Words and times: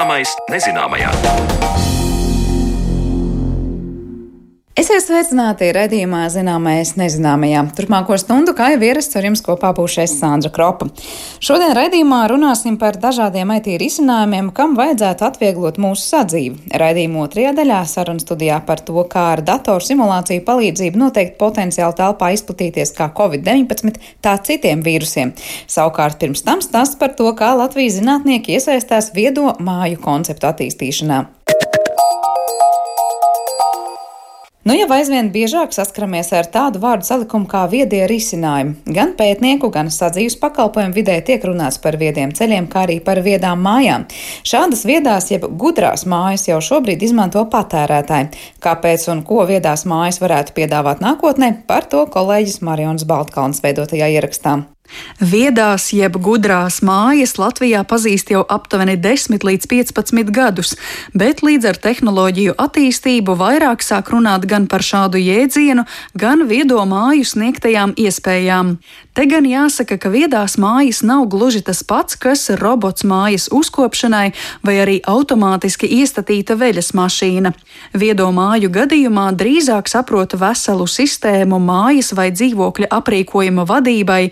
Zināmais 0.00 0.32
nezināmajā. 0.48 1.89
Esiet 4.80 5.02
sveicināti 5.04 5.66
redzījumā 5.76 6.22
zināmais 6.32 6.94
nezināmajā. 6.96 7.66
Turpmāko 7.76 8.16
stundu, 8.16 8.54
kā 8.56 8.70
jau 8.72 8.78
ierasts, 8.86 9.12
ar 9.18 9.26
jums 9.26 9.42
kopā 9.44 9.74
būšais 9.76 10.14
Sandra 10.16 10.48
Kropa. 10.54 10.86
Šodien 11.44 11.74
redzījumā 11.76 12.22
runāsim 12.30 12.78
par 12.80 12.96
dažādiem 13.02 13.50
IT 13.58 13.68
risinājumiem, 13.82 14.48
kam 14.56 14.78
vajadzētu 14.78 15.26
atvieglot 15.26 15.76
mūsu 15.84 16.06
sadzīvi. 16.06 16.70
Redzījuma 16.80 17.26
otrajā 17.26 17.50
daļā 17.58 17.80
saruna 17.90 18.24
studijā 18.24 18.56
par 18.64 18.80
to, 18.86 19.02
kā 19.10 19.26
ar 19.34 19.42
datoru 19.44 19.84
simulāciju 19.84 20.46
palīdzību 20.46 21.02
noteikt 21.02 21.36
potenciāli 21.42 21.98
telpā 21.98 22.30
izplatīties 22.38 22.94
kā 22.96 23.10
Covid-19, 23.18 24.00
tā 24.24 24.38
citiem 24.48 24.80
vīrusiem. 24.86 25.34
Savukārt 25.68 26.16
pirms 26.22 26.46
tam 26.46 26.64
stāsts 26.64 26.96
par 26.96 27.12
to, 27.20 27.28
kā 27.36 27.52
Latvijas 27.58 27.98
zinātnieki 28.00 28.56
iesaistās 28.56 29.12
viedo 29.18 29.50
māju 29.60 30.00
konceptu 30.08 30.48
attīstīšanā. 30.54 31.26
Nu, 34.60 34.74
jau 34.76 34.90
aizvien 34.92 35.30
biežāk 35.32 35.72
saskaramies 35.72 36.34
ar 36.36 36.44
tādu 36.52 36.82
vārdu 36.82 37.06
salikumu 37.08 37.46
kā 37.48 37.62
viedie 37.72 38.02
risinājumi. 38.10 38.92
Gan 38.92 39.14
pētnieku, 39.16 39.70
gan 39.72 39.88
sadzīves 39.88 40.36
pakalpojumu 40.42 40.92
vidē 40.98 41.14
tiek 41.24 41.46
runāts 41.48 41.78
par 41.80 41.96
viediem 41.96 42.34
ceļiem, 42.36 42.66
kā 42.68 42.82
arī 42.84 42.98
par 43.06 43.22
viedām 43.24 43.62
mājām. 43.64 44.04
Šādas 44.44 44.84
viedās, 44.84 45.30
jeb 45.32 45.46
gudrās 45.62 46.04
mājas 46.04 46.44
jau 46.50 46.58
šobrīd 46.66 47.06
izmanto 47.08 47.46
patērētāji. 47.48 48.34
Kāpēc 48.60 49.06
un 49.14 49.22
ko 49.24 49.46
viedās 49.48 49.86
mājas 49.88 50.20
varētu 50.20 50.52
piedāvāt 50.60 51.00
nākotnē, 51.00 51.54
par 51.64 51.88
to 51.88 52.04
kolēģis 52.12 52.60
Marions 52.60 53.08
Baltkalns 53.08 53.64
veidotajā 53.64 54.12
ierakstā. 54.12 54.58
Viedās 55.20 55.90
jeb 55.92 56.16
gudrās 56.22 56.80
mājas 56.86 57.36
Latvijā 57.40 57.82
pazīst 57.84 58.30
jau 58.32 58.42
aptuveni 58.48 58.96
10 59.00 59.44
līdz 59.44 59.68
15 59.70 60.32
gadus, 60.34 60.76
bet 61.14 61.42
līdz 61.44 61.70
ar 61.72 61.80
tehnoloģiju 61.84 62.56
attīstību 62.60 63.36
vairāk 63.40 63.84
sāk 63.84 64.12
runāt 64.14 64.46
gan 64.48 64.66
par 64.70 64.84
šādu 64.86 65.20
jēdzienu, 65.20 65.84
gan 66.14 66.46
viedo 66.48 66.80
māju 66.88 67.26
sniegtajām 67.34 67.94
iespējām. 68.00 68.78
Te 69.12 69.26
gan 69.26 69.44
jāsaka, 69.44 69.98
ka 70.00 70.08
viedās 70.08 70.54
mājas 70.56 71.02
nav 71.04 71.26
gluži 71.28 71.60
tas 71.66 71.82
pats, 71.84 72.16
kas 72.16 72.46
robots 72.60 73.04
mājas 73.04 73.48
uzkopšanai 73.52 74.30
vai 74.64 74.76
arī 74.80 74.96
automātiski 75.04 75.90
iestatīta 76.00 76.56
veļas 76.56 76.92
mašīna. 76.96 77.52
Viedo 77.92 78.30
māju 78.32 78.70
gadījumā 78.72 79.26
drīzāk 79.36 79.90
saprota 79.90 80.38
veselu 80.40 80.86
sistēmu 80.88 81.58
mājas 81.60 82.14
vai 82.16 82.30
dzīvokļa 82.32 82.88
aprīkojuma 83.00 83.66
vadībai 83.68 84.22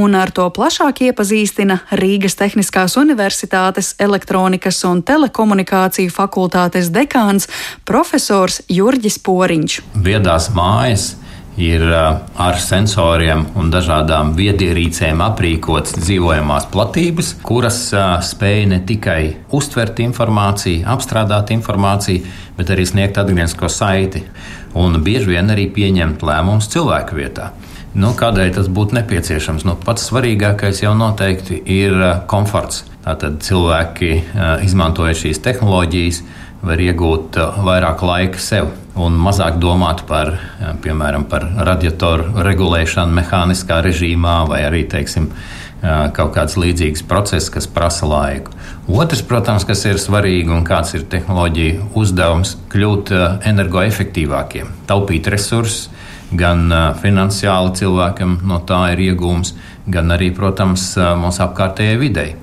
un 0.00 0.07
un 0.08 0.16
ar 0.16 0.32
to 0.32 0.46
plašāk 0.54 1.02
iepazīstina 1.10 1.82
Rīgas 2.00 2.38
Tehniskās 2.40 2.96
Universitātes 3.00 3.92
elektronikas 4.00 4.80
un 4.88 5.04
telekomunikāciju 5.04 6.12
fakultātes 6.14 6.88
dekāns 6.94 7.48
profesors 7.88 8.62
Jurģis 8.72 9.20
Poriņš. 9.26 9.80
Viedās 10.08 10.48
mājas 10.56 11.10
ir 11.58 11.82
ar 11.90 12.58
sensoriem 12.62 13.44
un 13.58 13.68
dažādām 13.74 14.32
viedierīcēm 14.38 15.20
aprīkotas 15.26 15.98
dzīvojamās 15.98 16.68
platības, 16.72 17.34
kuras 17.42 17.80
spēj 18.30 18.68
ne 18.72 18.78
tikai 18.88 19.22
uztvert 19.58 20.00
informāciju, 20.06 20.86
apstrādāt 20.88 21.52
informāciju, 21.52 22.22
bet 22.56 22.70
arī 22.72 22.86
sniegt 22.88 23.18
atgrieznisko 23.20 23.68
saiti 23.68 24.22
un 24.78 25.02
bieži 25.02 25.34
vien 25.34 25.50
arī 25.50 25.66
pieņemt 25.74 26.22
lēmumus 26.24 26.70
cilvēku 26.72 27.18
vietā. 27.18 27.52
Nu, 27.98 28.12
kādēļ 28.14 28.52
tas 28.54 28.68
būtu 28.70 28.94
nepieciešams? 28.94 29.64
Nu, 29.66 29.74
pats 29.82 30.04
svarīgākais 30.06 30.84
jau 30.84 30.92
noteikti 30.94 31.56
ir 31.74 31.96
uh, 31.96 32.20
komforts. 32.30 32.84
Tātad 33.02 33.40
cilvēki, 33.42 34.10
uh, 34.20 34.62
izmantojot 34.62 35.18
šīs 35.18 35.42
tehnoloģijas, 35.42 36.20
var 36.62 36.78
iegūt 36.84 37.40
uh, 37.42 37.58
vairāk 37.66 38.04
laika 38.06 38.38
sev 38.42 38.70
un 38.98 39.18
mazāk 39.18 39.58
domāt 39.62 40.04
par, 40.06 40.30
piemēram, 40.84 41.26
par 41.30 41.48
radiatoru 41.66 42.44
regulēšanu 42.46 43.18
mehāniskā 43.18 43.80
režīmā 43.86 44.40
vai 44.50 44.64
arī, 44.66 44.84
teiksim, 44.90 45.28
kaut 45.78 46.32
kāds 46.34 46.56
līdzīgs 46.58 47.04
process, 47.06 47.46
kas 47.54 47.68
prasa 47.70 48.08
laiku. 48.10 48.50
Otrs, 48.90 49.22
protams, 49.22 49.62
kas 49.62 49.84
ir 49.86 50.00
svarīgi 50.02 50.50
un 50.50 50.66
kāds 50.66 50.96
ir 50.98 51.06
tehnoloģija 51.12 51.92
uzdevums, 51.94 52.56
kļūt 52.74 53.14
energoefektīvākiem, 53.46 54.74
taupīt 54.90 55.30
resursus 55.30 55.86
gan 56.32 56.68
finansiāli 57.00 57.72
cilvēkam 57.78 58.40
no 58.48 58.60
tā 58.68 58.82
ir 58.94 59.06
iegūms, 59.12 59.54
gan 59.88 60.12
arī, 60.16 60.32
protams, 60.36 60.90
mūsu 60.98 61.44
apkārtējai 61.46 61.96
videi. 62.00 62.34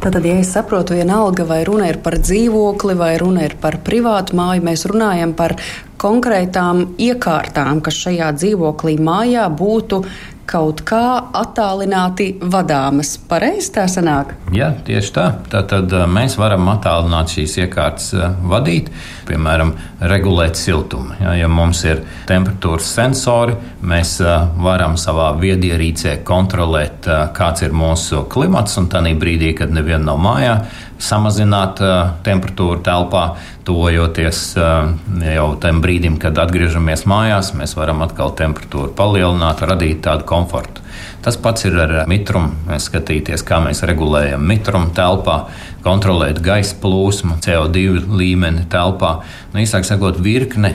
Tātad, 0.00 0.24
ja 0.28 0.36
es 0.38 0.52
saprotu, 0.54 0.94
vienalga 0.96 1.46
vai 1.48 1.62
runa 1.66 1.88
ir 1.90 1.98
par 2.04 2.18
dzīvokli 2.22 2.94
vai 2.98 3.16
runa 3.20 3.46
ir 3.48 3.56
par 3.60 3.80
privātu 3.86 4.36
māju, 4.38 4.62
mēs 4.66 4.86
runājam 4.90 5.34
par 5.36 5.56
konkrētām 6.00 6.84
iekārtām, 7.02 7.80
kas 7.84 7.98
šajā 8.04 8.30
dzīvoklī 8.36 8.96
mājā 9.02 9.48
būtu 9.50 10.04
kaut 10.46 10.82
kā 10.86 11.02
attālināti 11.36 12.28
vadāmas. 12.40 13.16
Pareizi 13.28 13.72
tā 13.74 13.86
sanāk? 13.90 14.32
Jā, 14.54 14.70
tieši 14.86 15.12
tā. 15.16 15.26
Tātad 15.52 15.92
mēs 16.10 16.38
varam 16.38 16.68
attālināt 16.72 17.34
šīs 17.34 17.56
iekārtas 17.64 18.12
vadīt, 18.46 18.90
piemēram, 19.28 19.74
regulēt 20.06 20.58
siltumu. 20.60 21.16
Ja, 21.20 21.34
ja 21.38 21.50
mums 21.50 21.82
ir 21.88 22.04
temperatūras 22.30 22.92
sensori, 22.98 23.56
mēs 23.86 24.16
varam 24.62 24.96
savā 25.00 25.32
viedierīcē 25.40 26.20
kontrolēt, 26.26 27.10
kāds 27.36 27.66
ir 27.66 27.74
mūsu 27.76 28.24
klimats, 28.32 28.78
un 28.80 28.90
tādā 28.92 29.14
brīdī, 29.18 29.52
kad 29.58 29.74
neviena 29.74 30.12
nav 30.12 30.22
mājā, 30.22 30.56
samazināt 31.02 31.82
temperatūru 32.24 32.80
telpā 32.86 33.26
tuvojoties 33.66 34.40
jau 34.56 35.46
tam 35.62 35.82
brīdim, 35.82 36.20
kad 36.22 36.38
atgriežamies 36.38 37.04
mājās, 37.10 37.52
mēs 37.58 37.74
varam 37.78 38.04
atkal 38.06 38.34
temperatūru 38.38 38.94
palielināt, 38.96 39.64
radīt 39.66 40.04
tādu 40.06 40.26
komfortu. 40.28 40.84
Tas 41.26 41.38
pats 41.42 41.66
ir 41.66 41.74
ar 41.82 41.96
mitrumu. 42.08 42.54
Mēs 42.68 42.86
skatīties, 42.86 43.42
kā 43.46 43.58
mēs 43.64 43.82
regulējam 43.88 44.44
mitrumu 44.46 44.92
telpā, 44.94 45.40
kontrolēt 45.86 46.42
gaisa 46.44 46.76
plūsmu, 46.82 47.38
CO2 47.44 48.02
līmeni 48.10 48.66
telpā. 48.72 49.20
Nu, 49.52 49.62
īsāk 49.62 49.86
sakot, 49.86 50.18
virkne 50.22 50.74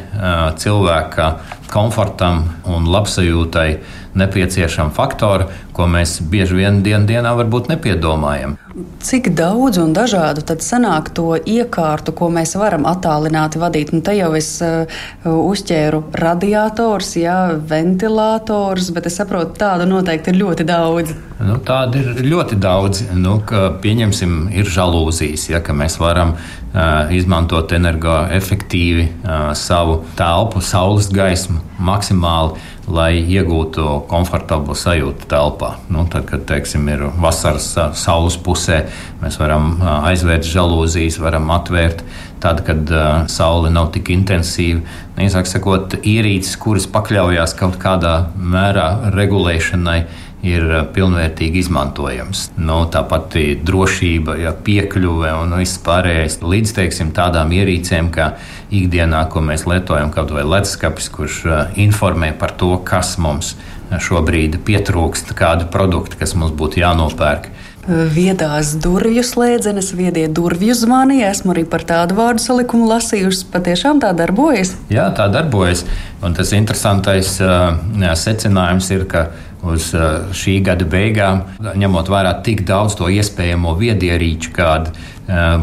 cilvēka 0.61 1.33
komfortam 1.71 2.45
un 2.67 2.87
labsajūtai 2.91 3.69
nepieciešama 4.13 4.91
faktora, 4.91 5.47
ko 5.71 5.87
mēs 5.87 6.17
bieži 6.31 6.57
vien 6.59 6.81
dien 6.83 7.05
dienā 7.07 7.31
varbūt 7.37 7.69
nepiedomājam. 7.71 8.57
Cik 9.03 9.31
daudz 9.35 9.79
un 9.81 9.93
dažādu 9.95 10.43
tad 10.47 10.63
sanāk 10.63 11.11
to 11.15 11.35
iekārtu, 11.39 12.13
ko 12.15 12.29
mēs 12.31 12.53
varam 12.59 12.85
attālināti 12.87 13.59
vadīt? 13.61 13.91
Nu, 13.95 14.01
te 14.03 14.15
jau 14.17 14.31
es 14.37 14.49
uh, 14.63 15.01
uzķēru 15.27 16.03
radiators, 16.21 17.13
jā, 17.19 17.39
ventilators, 17.71 18.91
bet 18.95 19.07
es 19.07 19.19
saprotu, 19.19 19.55
tādu 19.59 19.87
noteikti 19.89 20.33
ir 20.33 20.41
ļoti 20.43 20.67
daudz. 20.67 21.15
Nu, 21.41 21.57
tāda 21.65 22.03
ir 22.03 22.21
ļoti 22.27 22.59
daudz. 22.61 23.05
Nu, 23.17 23.39
pieņemsim, 23.83 24.51
ir 24.55 24.69
žalūzijas, 25.01 25.49
ja, 25.49 25.61
ka 25.61 25.73
mēs 25.73 25.97
varam 25.99 26.35
uh, 26.35 27.11
izmantot 27.11 27.71
energoefektīvi 27.71 29.07
uh, 29.07 29.53
savu 29.53 30.03
telpu, 30.17 30.61
saules 30.61 31.09
gaismu 31.11 31.61
maksimāli 31.81 32.59
lai 32.91 33.19
iegūtu 33.19 34.05
komfortablu 34.09 34.75
sajūtu 34.77 35.27
telpā. 35.29 35.75
Nu, 35.91 36.05
tad, 36.09 36.25
kad 36.29 36.43
teiksim, 36.49 36.87
ir 36.91 37.05
vasaras 37.21 37.69
saules 37.99 38.37
pusē, 38.41 38.83
mēs 39.21 39.37
varam 39.39 39.75
aizvērt 40.01 40.47
žalūzijas, 40.47 41.19
varam 41.21 41.51
atvērt. 41.53 42.03
Tad, 42.41 42.63
kad 42.65 42.89
uh, 42.89 43.27
saule 43.29 43.69
nav 43.69 43.91
tik 43.93 44.09
intensīva, 44.09 44.81
īsāk 45.21 45.45
sakot, 45.45 45.99
ierīces, 46.01 46.55
kuras 46.57 46.87
pakļaujas 46.89 47.53
kaut 47.59 47.77
kādā 47.81 48.15
mērā 48.33 49.13
regulēšanai, 49.13 49.99
ir 50.45 50.65
pilnvērtīgi 50.95 51.61
izmantojams. 51.61 52.47
Nu, 52.57 52.81
Tāpat 52.91 53.37
drošība, 53.65 54.37
ja, 54.41 54.53
piekļuve 54.53 55.33
un 55.41 55.55
viss 55.59 55.81
pārējais 55.85 56.39
līdz 56.41 56.75
teiksim, 56.77 57.11
tādām 57.15 57.53
ierīcēm, 57.55 58.09
kā 58.13 58.33
ikdienā, 58.73 59.25
ko 59.31 59.43
mēs 59.45 59.67
lietojam, 59.69 60.13
kaut 60.13 60.33
vai 60.33 60.45
leduskapis, 60.47 61.11
kurš 61.13 61.43
informē 61.79 62.33
par 62.37 62.55
to, 62.57 62.73
kas 62.85 63.17
mums 63.21 63.55
šobrīd 63.91 64.61
pietrūkst, 64.65 65.35
kādu 65.37 65.67
produktu, 65.71 66.19
kas 66.19 66.35
mums 66.37 66.55
būtu 66.57 66.81
jānopērk. 66.81 67.51
Viedās 67.81 68.75
durvju 68.77 69.23
slēdzenes, 69.25 69.87
viedie 69.97 70.27
durvju 70.29 70.75
zvani. 70.77 71.23
Esmu 71.25 71.55
arī 71.55 71.63
par 71.65 71.81
tādu 71.89 72.13
vārdu 72.19 72.43
salikumu 72.43 72.85
lasījusi. 72.91 73.47
Patiešām 73.49 74.03
tā 74.03 74.11
darbojas. 74.13 74.75
Jā, 74.93 75.07
tā 75.17 75.25
darbojas. 75.33 75.81
Un 76.21 76.37
tas 76.37 76.53
interesantais 76.53 77.39
uh, 77.41 77.73
secinājums 78.21 78.91
ir, 78.93 79.07
ka 79.09 79.31
uz 79.61 79.91
šī 80.37 80.57
gada 80.65 80.85
beigām, 80.89 81.43
ņemot 81.61 82.09
vērā 82.11 82.33
tik 82.45 82.63
daudz 82.67 82.95
to 82.99 83.09
iespējamo 83.13 83.75
viedierīču, 83.79 84.53
kāda 84.55 84.93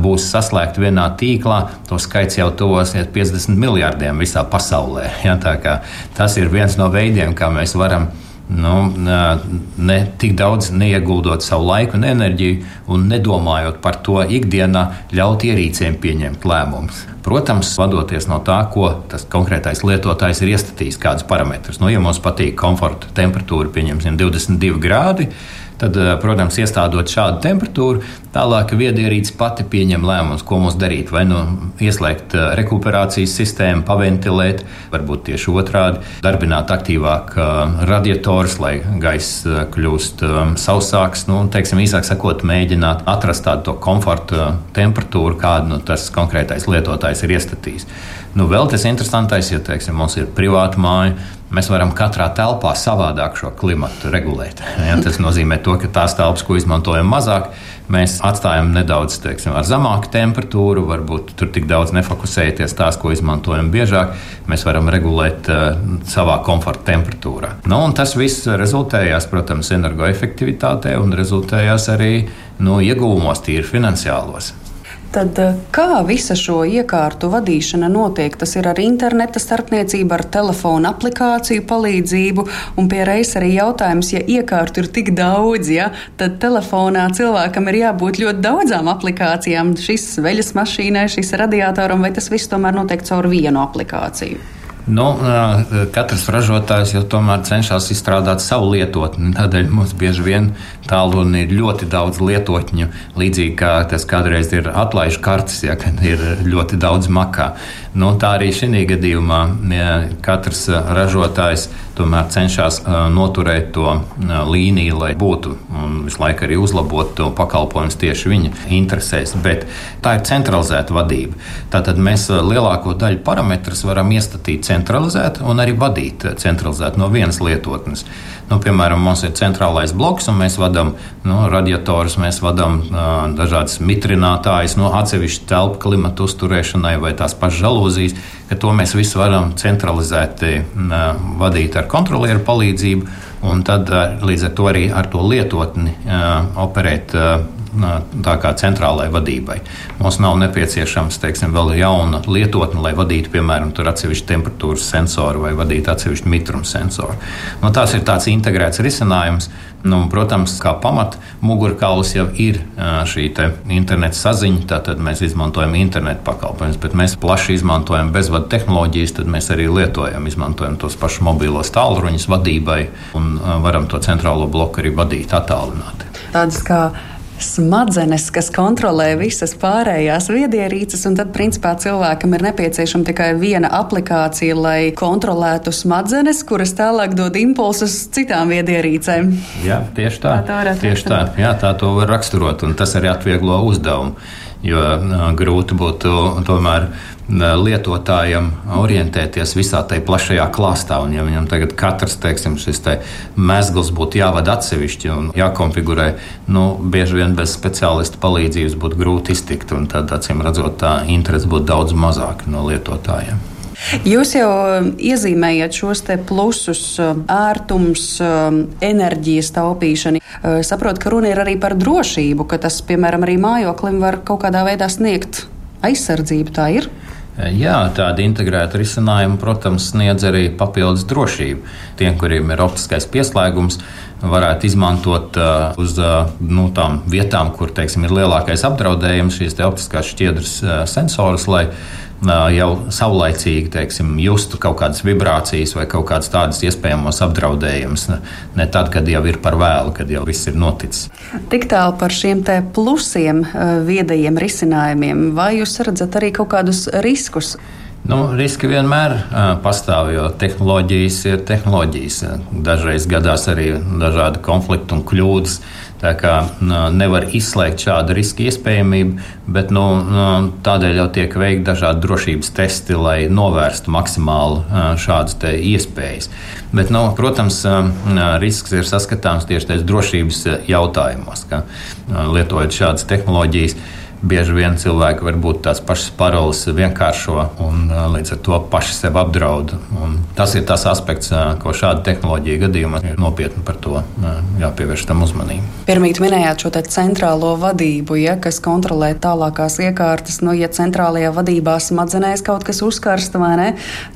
būs 0.02 0.28
saslēgta 0.32 0.80
vienā 0.80 1.08
tīklā, 1.18 1.58
to 1.88 1.98
skaits 2.00 2.38
jau 2.38 2.48
tuvosies 2.56 3.10
50 3.14 3.58
miljardiem 3.58 4.22
visā 4.22 4.44
pasaulē. 4.48 5.10
Ja, 5.28 5.36
tas 6.16 6.36
ir 6.38 6.48
viens 6.48 6.78
no 6.78 6.88
veidiem, 6.92 7.34
kā 7.36 7.50
mēs 7.52 7.74
varam 7.76 8.08
nu, 8.48 8.74
ne 9.76 9.98
tik 10.18 10.32
daudz 10.38 10.70
neieguldot 10.72 11.44
savu 11.44 11.68
laiku 11.68 11.98
un 11.98 12.06
enerģiju 12.08 12.64
un 12.94 13.04
nedomājot 13.10 13.82
par 13.84 14.00
to 14.04 14.22
ikdienā, 14.24 14.84
ļaut 15.12 15.44
ierīcēm 15.48 15.98
pieņemt 16.00 16.46
lēmumus. 16.48 17.04
Protams, 17.28 17.74
vadoties 17.76 18.24
no 18.30 18.38
tā, 18.44 18.56
ko 18.72 18.88
tas 19.10 19.26
konkrētais 19.28 19.84
lietotājs 19.84 20.40
ir 20.42 20.54
iestatījis, 20.54 21.00
kādus 21.02 21.26
parametrus. 21.28 21.80
Nu, 21.82 21.90
ja 21.92 22.00
mums 22.00 22.22
patīk 22.24 22.56
komforta 22.56 23.10
temperatūra, 23.16 23.68
pieņemsim 23.74 24.16
22 24.16 24.80
grādi, 24.80 25.28
Tad, 25.78 25.94
eh, 25.96 26.16
protams, 26.18 26.56
iestādot 26.58 27.06
šādu 27.06 27.38
temperatūru, 27.44 28.00
tālāk 28.34 28.72
viedierīce 28.74 29.36
pati 29.38 29.62
pieņem 29.62 30.02
lēmumus, 30.02 30.42
ko 30.42 30.58
mums 30.58 30.74
darīt. 30.74 31.12
Vai 31.14 31.22
nu 31.28 31.38
ieslēgt 31.78 32.34
eh, 32.34 32.46
rekuperācijas 32.58 33.36
sistēmu, 33.38 33.84
paventilēt, 33.86 34.64
varbūt 34.90 35.28
tieši 35.30 35.54
otrādi, 35.54 36.02
darbināt 36.24 36.74
aktīvāk 36.74 37.30
eh, 37.38 37.78
radiatorus, 37.92 38.58
lai 38.58 38.74
gaiss 38.98 39.46
kļūst 39.46 40.26
sausāks. 40.58 41.28
Nu, 41.30 41.44
teiksim, 41.54 41.78
īsāk 41.86 42.08
sakot, 42.10 42.42
mēģināt 42.42 43.06
atrast 43.06 43.46
tādu 43.46 43.78
komforta 43.78 44.56
temperatūru, 44.74 45.38
kādu 45.38 45.76
nu, 45.76 45.78
tas 45.78 46.10
konkrētais 46.10 46.66
lietotājs 46.66 47.22
ir 47.22 47.38
iestatījis. 47.38 47.86
Nu, 48.34 48.50
vēl 48.50 48.66
tas 48.70 48.82
interesantais, 48.86 49.52
ja 49.54 49.62
teiksim, 49.64 49.96
mums 49.98 50.18
ir 50.18 50.26
privāta 50.34 50.78
māja, 50.82 51.14
Mēs 51.48 51.70
varam 51.72 51.94
katrā 51.96 52.26
telpā 52.36 52.74
savādāk 52.76 53.38
šo 53.40 53.48
klimatu 53.56 54.10
regulēt. 54.12 54.60
Ja, 54.84 54.98
tas 55.00 55.16
nozīmē, 55.22 55.56
to, 55.64 55.78
ka 55.80 55.88
tās 55.88 56.12
telpas, 56.18 56.44
ko 56.44 56.58
izmantojam 56.58 57.08
mazāk, 57.08 57.48
mēs 57.88 58.18
atstājam 58.28 58.68
nedaudz 58.74 59.16
teiksim, 59.24 59.54
ar 59.56 59.64
zemāku 59.64 60.12
temperatūru, 60.12 60.84
varbūt 60.90 61.32
tur 61.40 61.48
tik 61.54 61.64
daudz 61.70 61.94
nefokusēties 61.96 62.76
tās, 62.76 63.00
ko 63.00 63.14
izmantojam 63.16 63.72
biežāk. 63.72 64.12
Mēs 64.52 64.66
varam 64.68 64.92
regulēt 64.92 65.48
uh, 65.48 65.80
savā 66.08 66.36
komforta 66.44 66.90
temperatūrā. 66.92 67.54
Nu, 67.72 67.80
tas 67.96 68.12
viss 68.20 68.44
rezultējās, 68.44 69.30
protams, 69.32 69.72
energoefektivitātē 69.80 70.98
un 71.00 71.16
rezultējās 71.16 71.88
arī 71.96 72.14
nu, 72.60 72.82
ieguvumos, 72.84 73.40
tīri 73.48 73.64
finansiālos. 73.64 74.52
Tad 75.08 75.38
eh, 75.40 75.54
kā 75.72 76.02
visa 76.04 76.34
šo 76.36 76.58
iekārtu 76.68 77.30
vadīšana 77.32 77.88
notiek? 77.88 78.34
Tas 78.36 78.52
ir 78.58 78.68
ar 78.68 78.80
interneta 78.82 79.40
starpniecību, 79.40 80.12
ar 80.12 80.24
telefonu 80.34 80.90
aplikāciju 80.90 81.64
palīdzību, 81.70 82.44
un 82.76 82.90
pie 82.92 83.00
reizes 83.08 83.38
arī 83.40 83.54
jautājums, 83.54 84.12
ja 84.12 84.20
iekārtu 84.36 84.84
ir 84.84 84.90
tik 84.98 85.14
daudz, 85.16 85.72
ja, 85.72 85.88
tad 86.20 86.36
telefonā 86.44 87.06
cilvēkam 87.16 87.72
ir 87.72 87.80
jābūt 87.86 88.20
ļoti 88.20 88.44
daudzām 88.44 88.92
aplikācijām. 88.92 89.72
Šis 89.80 90.10
veļas 90.20 90.52
mašīnai, 90.58 91.08
šis 91.16 91.32
radiatoram, 91.40 92.04
vai 92.04 92.12
tas 92.12 92.28
viss 92.32 92.52
tomēr 92.52 92.76
notiek 92.76 93.08
caur 93.08 93.32
vienu 93.32 93.64
aplikāciju? 93.64 94.57
Nu, 94.88 95.04
katrs 95.92 96.24
ražotājs 96.32 96.94
jau 96.94 97.02
tomēr 97.12 97.42
cenšas 97.44 97.90
izstrādāt 97.92 98.40
savu 98.40 98.70
lietotni. 98.72 99.34
Tādēļ 99.36 99.68
mums 99.68 99.92
bieži 99.98 100.24
vien 100.24 100.46
tālruni 100.88 101.42
ir 101.44 101.52
ļoti 101.58 101.88
daudz 101.92 102.22
lietotņu. 102.24 102.88
Līdzīgi 103.20 103.56
kā 103.58 103.72
tas 103.90 104.08
kādreiz 104.08 104.48
ir 104.56 104.70
atlaižu 104.72 105.20
kartes, 105.24 105.60
ja 105.66 105.76
ir 106.08 106.24
ļoti 106.48 106.80
daudz 106.80 107.10
makā. 107.12 107.50
Nu, 107.98 108.14
tā 108.20 108.36
arī 108.38 108.48
šī 108.54 108.86
gadījumā 108.88 109.42
ja 109.76 109.92
katrs 110.24 110.68
ražotājs 110.72 111.68
tomēr 111.98 112.30
cenšas 112.32 112.80
noturēt 113.14 113.72
to 113.76 113.98
līniju, 114.48 114.98
lai 115.02 115.12
būtu 115.18 115.54
un 115.82 115.98
visu 116.06 116.22
laiku 116.22 116.46
arī 116.46 116.58
uzlabot 116.60 117.12
to 117.18 117.28
pakalpojumus 117.36 117.98
tieši 118.00 118.32
viņa 118.32 118.52
interesēs. 118.78 119.34
Bet 119.42 119.66
tā 120.04 120.16
ir 120.18 120.24
centralizēta 120.28 120.94
vadība. 120.96 121.38
Tātad 121.72 122.00
mēs 122.00 122.28
lielāko 122.30 122.96
daļu 122.98 123.22
parametrus 123.26 123.84
varam 123.88 124.12
iestatīt 124.14 124.66
centralizēt 124.68 125.42
un 125.42 125.62
arī 125.62 125.76
vadīt 125.78 126.26
centralizēt 126.40 126.98
no 127.00 127.10
vienas 127.12 127.42
lietotnes. 127.44 128.06
Nu, 128.48 128.56
piemēram, 128.64 129.02
mums 129.04 129.22
ir 129.26 129.34
centrālais 129.36 129.92
bloks, 129.92 130.30
un 130.32 130.38
mēs 130.40 130.56
vadām 130.60 130.94
nu, 131.28 131.36
radiatorus, 131.52 132.16
mēs 132.20 132.40
vadām 132.40 132.78
uh, 132.80 133.02
dažādas 133.36 133.76
mitrinātājas, 133.84 134.78
no 134.80 134.94
atsevišķa 134.96 135.48
telpu 135.50 135.82
klimatu 135.82 136.24
uzturēšanai 136.24 136.94
vai 137.02 137.12
tās 137.18 137.36
pašas 137.36 137.60
žalūzijas, 137.66 138.16
to 138.56 138.72
mēs 138.72 138.96
visu 138.96 139.20
varam 139.20 139.52
centralizēti 139.60 140.54
uh, 140.62 140.96
vadīt 141.42 141.76
ar 141.76 141.90
kontrolieru 141.92 142.40
palīdzību, 142.48 143.12
un 143.52 143.60
tad 143.68 143.92
uh, 143.92 144.16
līdz 144.24 144.48
ar 144.48 144.56
to 144.56 144.72
arī 144.72 144.88
ar 144.96 145.12
to 145.12 145.28
lietotni 145.28 145.92
uh, 146.08 146.48
operēt. 146.64 147.12
Uh, 147.12 147.57
kā 148.24 148.52
centrālajai 148.58 149.12
vadībai. 149.14 149.58
Mums 150.02 150.18
nav 150.22 150.36
nepieciešams 150.42 151.20
teiksim, 151.22 151.54
vēl 151.56 151.74
jauna 151.78 152.22
lietotne, 152.26 152.82
lai 152.84 152.94
vadītu, 152.98 153.32
piemēram, 153.36 153.72
atsevišķu 153.72 154.28
temperatūras 154.28 154.90
sensoru 154.90 155.46
vai 155.46 155.54
vadītu 155.58 155.94
atsevišķu 155.94 156.28
mitruma 156.32 156.68
sensoru. 156.68 157.16
Nu, 157.62 157.72
tās 157.74 157.94
ir 157.96 158.04
tāds 158.06 158.28
integrēts 158.30 158.82
risinājums. 158.84 159.50
Nu, 159.86 160.00
protams, 160.10 160.56
kā 160.58 160.72
pamata 160.82 161.20
mugurkauls 161.38 162.10
jau 162.16 162.24
ir 162.34 162.56
šī 163.06 163.28
interneta 163.70 164.18
saziņa, 164.18 164.64
tātad 164.72 164.98
mēs 164.98 165.22
izmantojam 165.22 165.76
internetu 165.78 166.24
pakalpojumus, 166.26 166.80
bet 166.82 166.96
mēs 166.98 167.14
plaši 167.22 167.54
izmantojam 167.60 168.10
bezvadu 168.14 168.50
tehnoloģijas, 168.50 169.14
tad 169.20 169.30
mēs 169.30 169.52
arī 169.54 169.68
lietojam, 169.70 170.26
izmantojam 170.26 170.74
tos 170.82 170.98
pašus 170.98 171.22
mobilos 171.28 171.70
tālruņus 171.76 172.26
vadībai 172.26 172.80
un 173.20 173.36
varam 173.62 173.86
to 173.86 174.02
centrālo 174.02 174.50
bloku 174.50 174.82
arī 174.82 174.90
vadīt 174.98 175.36
attālināti. 175.38 176.10
Tādas 176.34 176.58
kā 176.66 176.80
smadzenes, 177.44 178.28
kas 178.34 178.50
kontrolē 178.54 179.12
visas 179.20 179.54
pārējās 179.58 180.28
viedierīces, 180.32 181.04
un 181.08 181.18
tad, 181.18 181.30
principā, 181.36 181.74
cilvēkam 181.80 182.36
ir 182.36 182.46
nepieciešama 182.48 183.08
tikai 183.08 183.30
viena 183.40 183.70
aplikācija, 183.80 184.56
lai 184.58 184.80
kontrolētu 184.98 185.72
smadzenes, 185.74 186.42
kuras 186.48 186.74
tālāk 186.78 187.16
dod 187.18 187.38
impulsus 187.40 188.00
citām 188.14 188.52
viedierīcēm. 188.54 189.32
Jā, 189.66 189.82
tieši 189.96 190.24
tā. 190.24 190.36
tā, 190.48 190.60
tā 190.70 190.76
tieši 190.82 191.08
tā. 191.08 191.22
Jā, 191.40 191.54
tā 191.60 191.72
to 191.78 191.94
var 192.00 192.12
raksturot, 192.16 192.66
un 192.66 192.76
tas 192.78 192.96
arī 192.98 193.12
atvieglo 193.12 193.62
uzdevumu 193.70 194.16
jo 194.64 194.80
grūti 195.38 195.76
būtu 195.78 196.14
tomēr 196.46 196.88
lietotājam 197.28 198.50
orientēties 198.78 199.52
visā 199.56 199.82
tajā 199.88 200.04
plašajā 200.06 200.46
klāstā. 200.54 201.00
Un, 201.04 201.12
ja 201.12 201.24
viņam 201.26 201.48
tagad 201.50 201.74
katrs 201.78 202.16
teiksim, 202.22 202.56
šis 202.60 202.80
te 202.84 202.96
mezgls 203.36 203.92
būtu 203.94 204.22
jāvada 204.22 204.56
atsevišķi 204.56 205.12
un 205.12 205.28
jākonfigurē, 205.36 206.08
nu, 206.48 206.64
bieži 206.80 207.20
vien 207.20 207.36
bez 207.36 207.52
speciālista 207.56 208.20
palīdzības 208.22 208.78
būtu 208.80 209.00
grūti 209.00 209.36
iztikt. 209.36 209.74
Tad, 209.92 210.10
acīm 210.14 210.40
redzot, 210.44 210.78
tā 210.80 211.02
interese 211.08 211.48
būtu 211.50 211.68
daudz 211.68 211.94
mazāka 211.96 212.48
no 212.48 212.64
lietotājiem. 212.70 213.40
Jūs 214.08 214.32
jau 214.34 214.48
iezīmējat 214.98 215.76
šos 215.76 216.02
plusus, 216.26 216.80
um, 216.98 217.20
ērtums, 217.30 218.06
um, 218.24 218.64
enerģijas 218.82 219.52
taupīšanu. 219.54 220.22
Saprotu, 220.66 221.02
ka 221.02 221.12
runa 221.14 221.30
ir 221.30 221.38
arī 221.42 221.54
par 221.60 221.76
drošību, 221.78 222.46
ka 222.50 222.58
tas, 222.62 222.80
piemēram, 222.86 223.24
arī 223.26 223.36
mājoklim 223.42 224.00
var 224.02 224.18
kaut 224.26 224.42
kādā 224.44 224.64
veidā 224.66 224.90
sniegt 224.90 225.44
aizsardzību. 225.86 226.54
Tā 226.54 226.68
ir. 226.74 226.90
Jā, 227.38 227.76
tāda 227.94 228.24
integrēta 228.24 228.80
risinājuma, 228.80 229.36
protams, 229.38 229.92
sniedz 229.92 230.24
arī 230.26 230.48
papildus 230.58 231.04
drošību. 231.06 231.68
Tiem, 232.00 232.16
kuriem 232.18 232.50
ir 232.50 232.62
optiskais 232.64 233.06
pieslēgums, 233.12 233.78
varētu 234.18 234.66
izmantot 234.66 235.38
uh, 235.38 235.78
uz 235.78 235.94
uh, 236.02 236.32
nu, 236.42 236.66
tām 236.74 237.04
vietām, 237.06 237.52
kur 237.54 237.70
teiksim, 237.74 238.08
ir 238.08 238.16
lielākais 238.18 238.66
apdraudējums, 238.66 239.38
šīs 239.38 239.54
optiskās 239.68 240.10
šķiedras 240.10 240.56
uh, 240.64 240.80
sensorus, 240.90 241.46
lai 241.46 241.68
jau 242.26 242.68
saulaicīgi 242.90 243.70
teiksim, 243.72 244.16
justu 244.22 244.58
kaut 244.60 244.78
kādas 244.80 245.04
vibrācijas 245.06 245.74
vai 245.76 245.86
kaut 245.90 246.08
kādas 246.10 246.30
tādas 246.32 246.62
iespējamos 246.66 247.22
apdraudējumus. 247.28 248.08
Ne 248.58 248.66
tad, 248.66 248.90
kad 248.94 249.08
jau 249.08 249.22
ir 249.28 249.38
par 249.42 249.58
vēlu, 249.60 249.94
kad 249.96 250.10
jau 250.10 250.24
viss 250.26 250.50
ir 250.50 250.58
noticis. 250.58 251.08
Tik 251.52 251.68
tālu 251.70 251.96
par 252.00 252.14
šiem 252.14 252.42
plusiem, 252.74 253.44
viedajiem 253.86 254.38
risinājumiem, 254.38 255.28
vai 255.38 255.58
jūs 255.60 255.78
redzat 255.86 256.16
arī 256.18 256.32
kaut 256.34 256.50
kādus 256.54 256.86
riskus? 257.04 257.56
Nu, 258.08 258.30
riski 258.38 258.68
vienmēr 258.70 259.12
uh, 259.12 259.48
pastāv, 259.60 260.12
jo 260.14 260.28
tehnoloģijas 260.40 261.18
ir 261.28 261.42
tehnoloģijas. 261.48 262.18
Dažreiz 262.64 263.08
gadās 263.10 263.48
arī 263.50 263.72
dažādi 264.00 264.40
konflikti 264.44 264.96
un 264.96 265.02
kļūdas. 265.08 265.58
Tā 265.98 266.12
kā 266.14 266.32
nevar 266.94 267.24
izslēgt 267.34 267.82
šādu 267.82 268.14
riska 268.14 268.44
iespējamību, 268.46 269.24
bet 269.50 269.72
nu, 269.74 269.82
tādēļ 270.62 271.00
jau 271.00 271.06
tiek 271.16 271.34
veikti 271.34 271.66
dažādi 271.66 272.04
drošības 272.04 272.52
testi, 272.54 272.94
lai 272.94 273.16
novērstu 273.32 273.90
maksimāli 273.90 274.62
šādas 275.02 275.34
iespējas. 275.58 276.30
Bet, 276.70 276.92
nu, 276.94 277.02
protams, 277.18 277.64
risks 278.38 278.76
ir 278.78 278.86
saskatāms 278.86 279.48
tieši 279.50 279.72
tajos 279.72 279.86
drošības 279.88 280.42
jautājumos, 280.70 281.46
ka 281.50 281.64
lietojot 282.30 282.78
šādas 282.78 283.08
tehnoloģijas 283.08 283.74
bieži 284.22 284.54
vien 284.56 284.76
cilvēki 284.78 285.24
var 285.26 285.38
būt 285.38 285.62
tās 285.66 285.80
pašas 285.84 286.10
paroles 286.18 286.64
vienkāršo 286.66 287.36
un 287.64 287.88
līdz 288.14 288.34
ar 288.34 288.40
to 288.46 288.60
paši 288.72 288.94
sev 288.96 289.18
apdraud. 289.20 289.74
Un 289.98 290.16
tas 290.38 290.54
ir 290.58 290.66
tas 290.68 290.86
aspekts, 290.90 291.30
ko 291.62 291.74
šāda 291.76 292.02
tehnoloģija 292.08 292.62
gadījumā 292.66 293.02
ir 293.06 293.20
nopietni 293.20 293.62
par 293.66 293.78
to 293.82 294.02
jāpievērš 294.60 295.06
tam 295.10 295.22
uzmanība. 295.26 295.66
Pirmīt 295.88 296.20
minējāt 296.22 296.64
šo 296.64 296.72
centrālo 296.88 297.54
vadību, 297.60 298.18
ja, 298.20 298.36
kas 298.42 298.60
kontrolē 298.64 299.12
tālākās 299.18 299.78
iekārtas. 299.82 300.40
Nu, 300.44 300.54
ja 300.56 300.70
centrālajā 300.72 301.32
vadībā 301.36 301.78
smadzenēs 301.82 302.44
kaut 302.46 302.66
kas 302.68 302.82
uzkarsta, 302.86 303.40
vai 303.42 303.54
ne, 303.60 303.68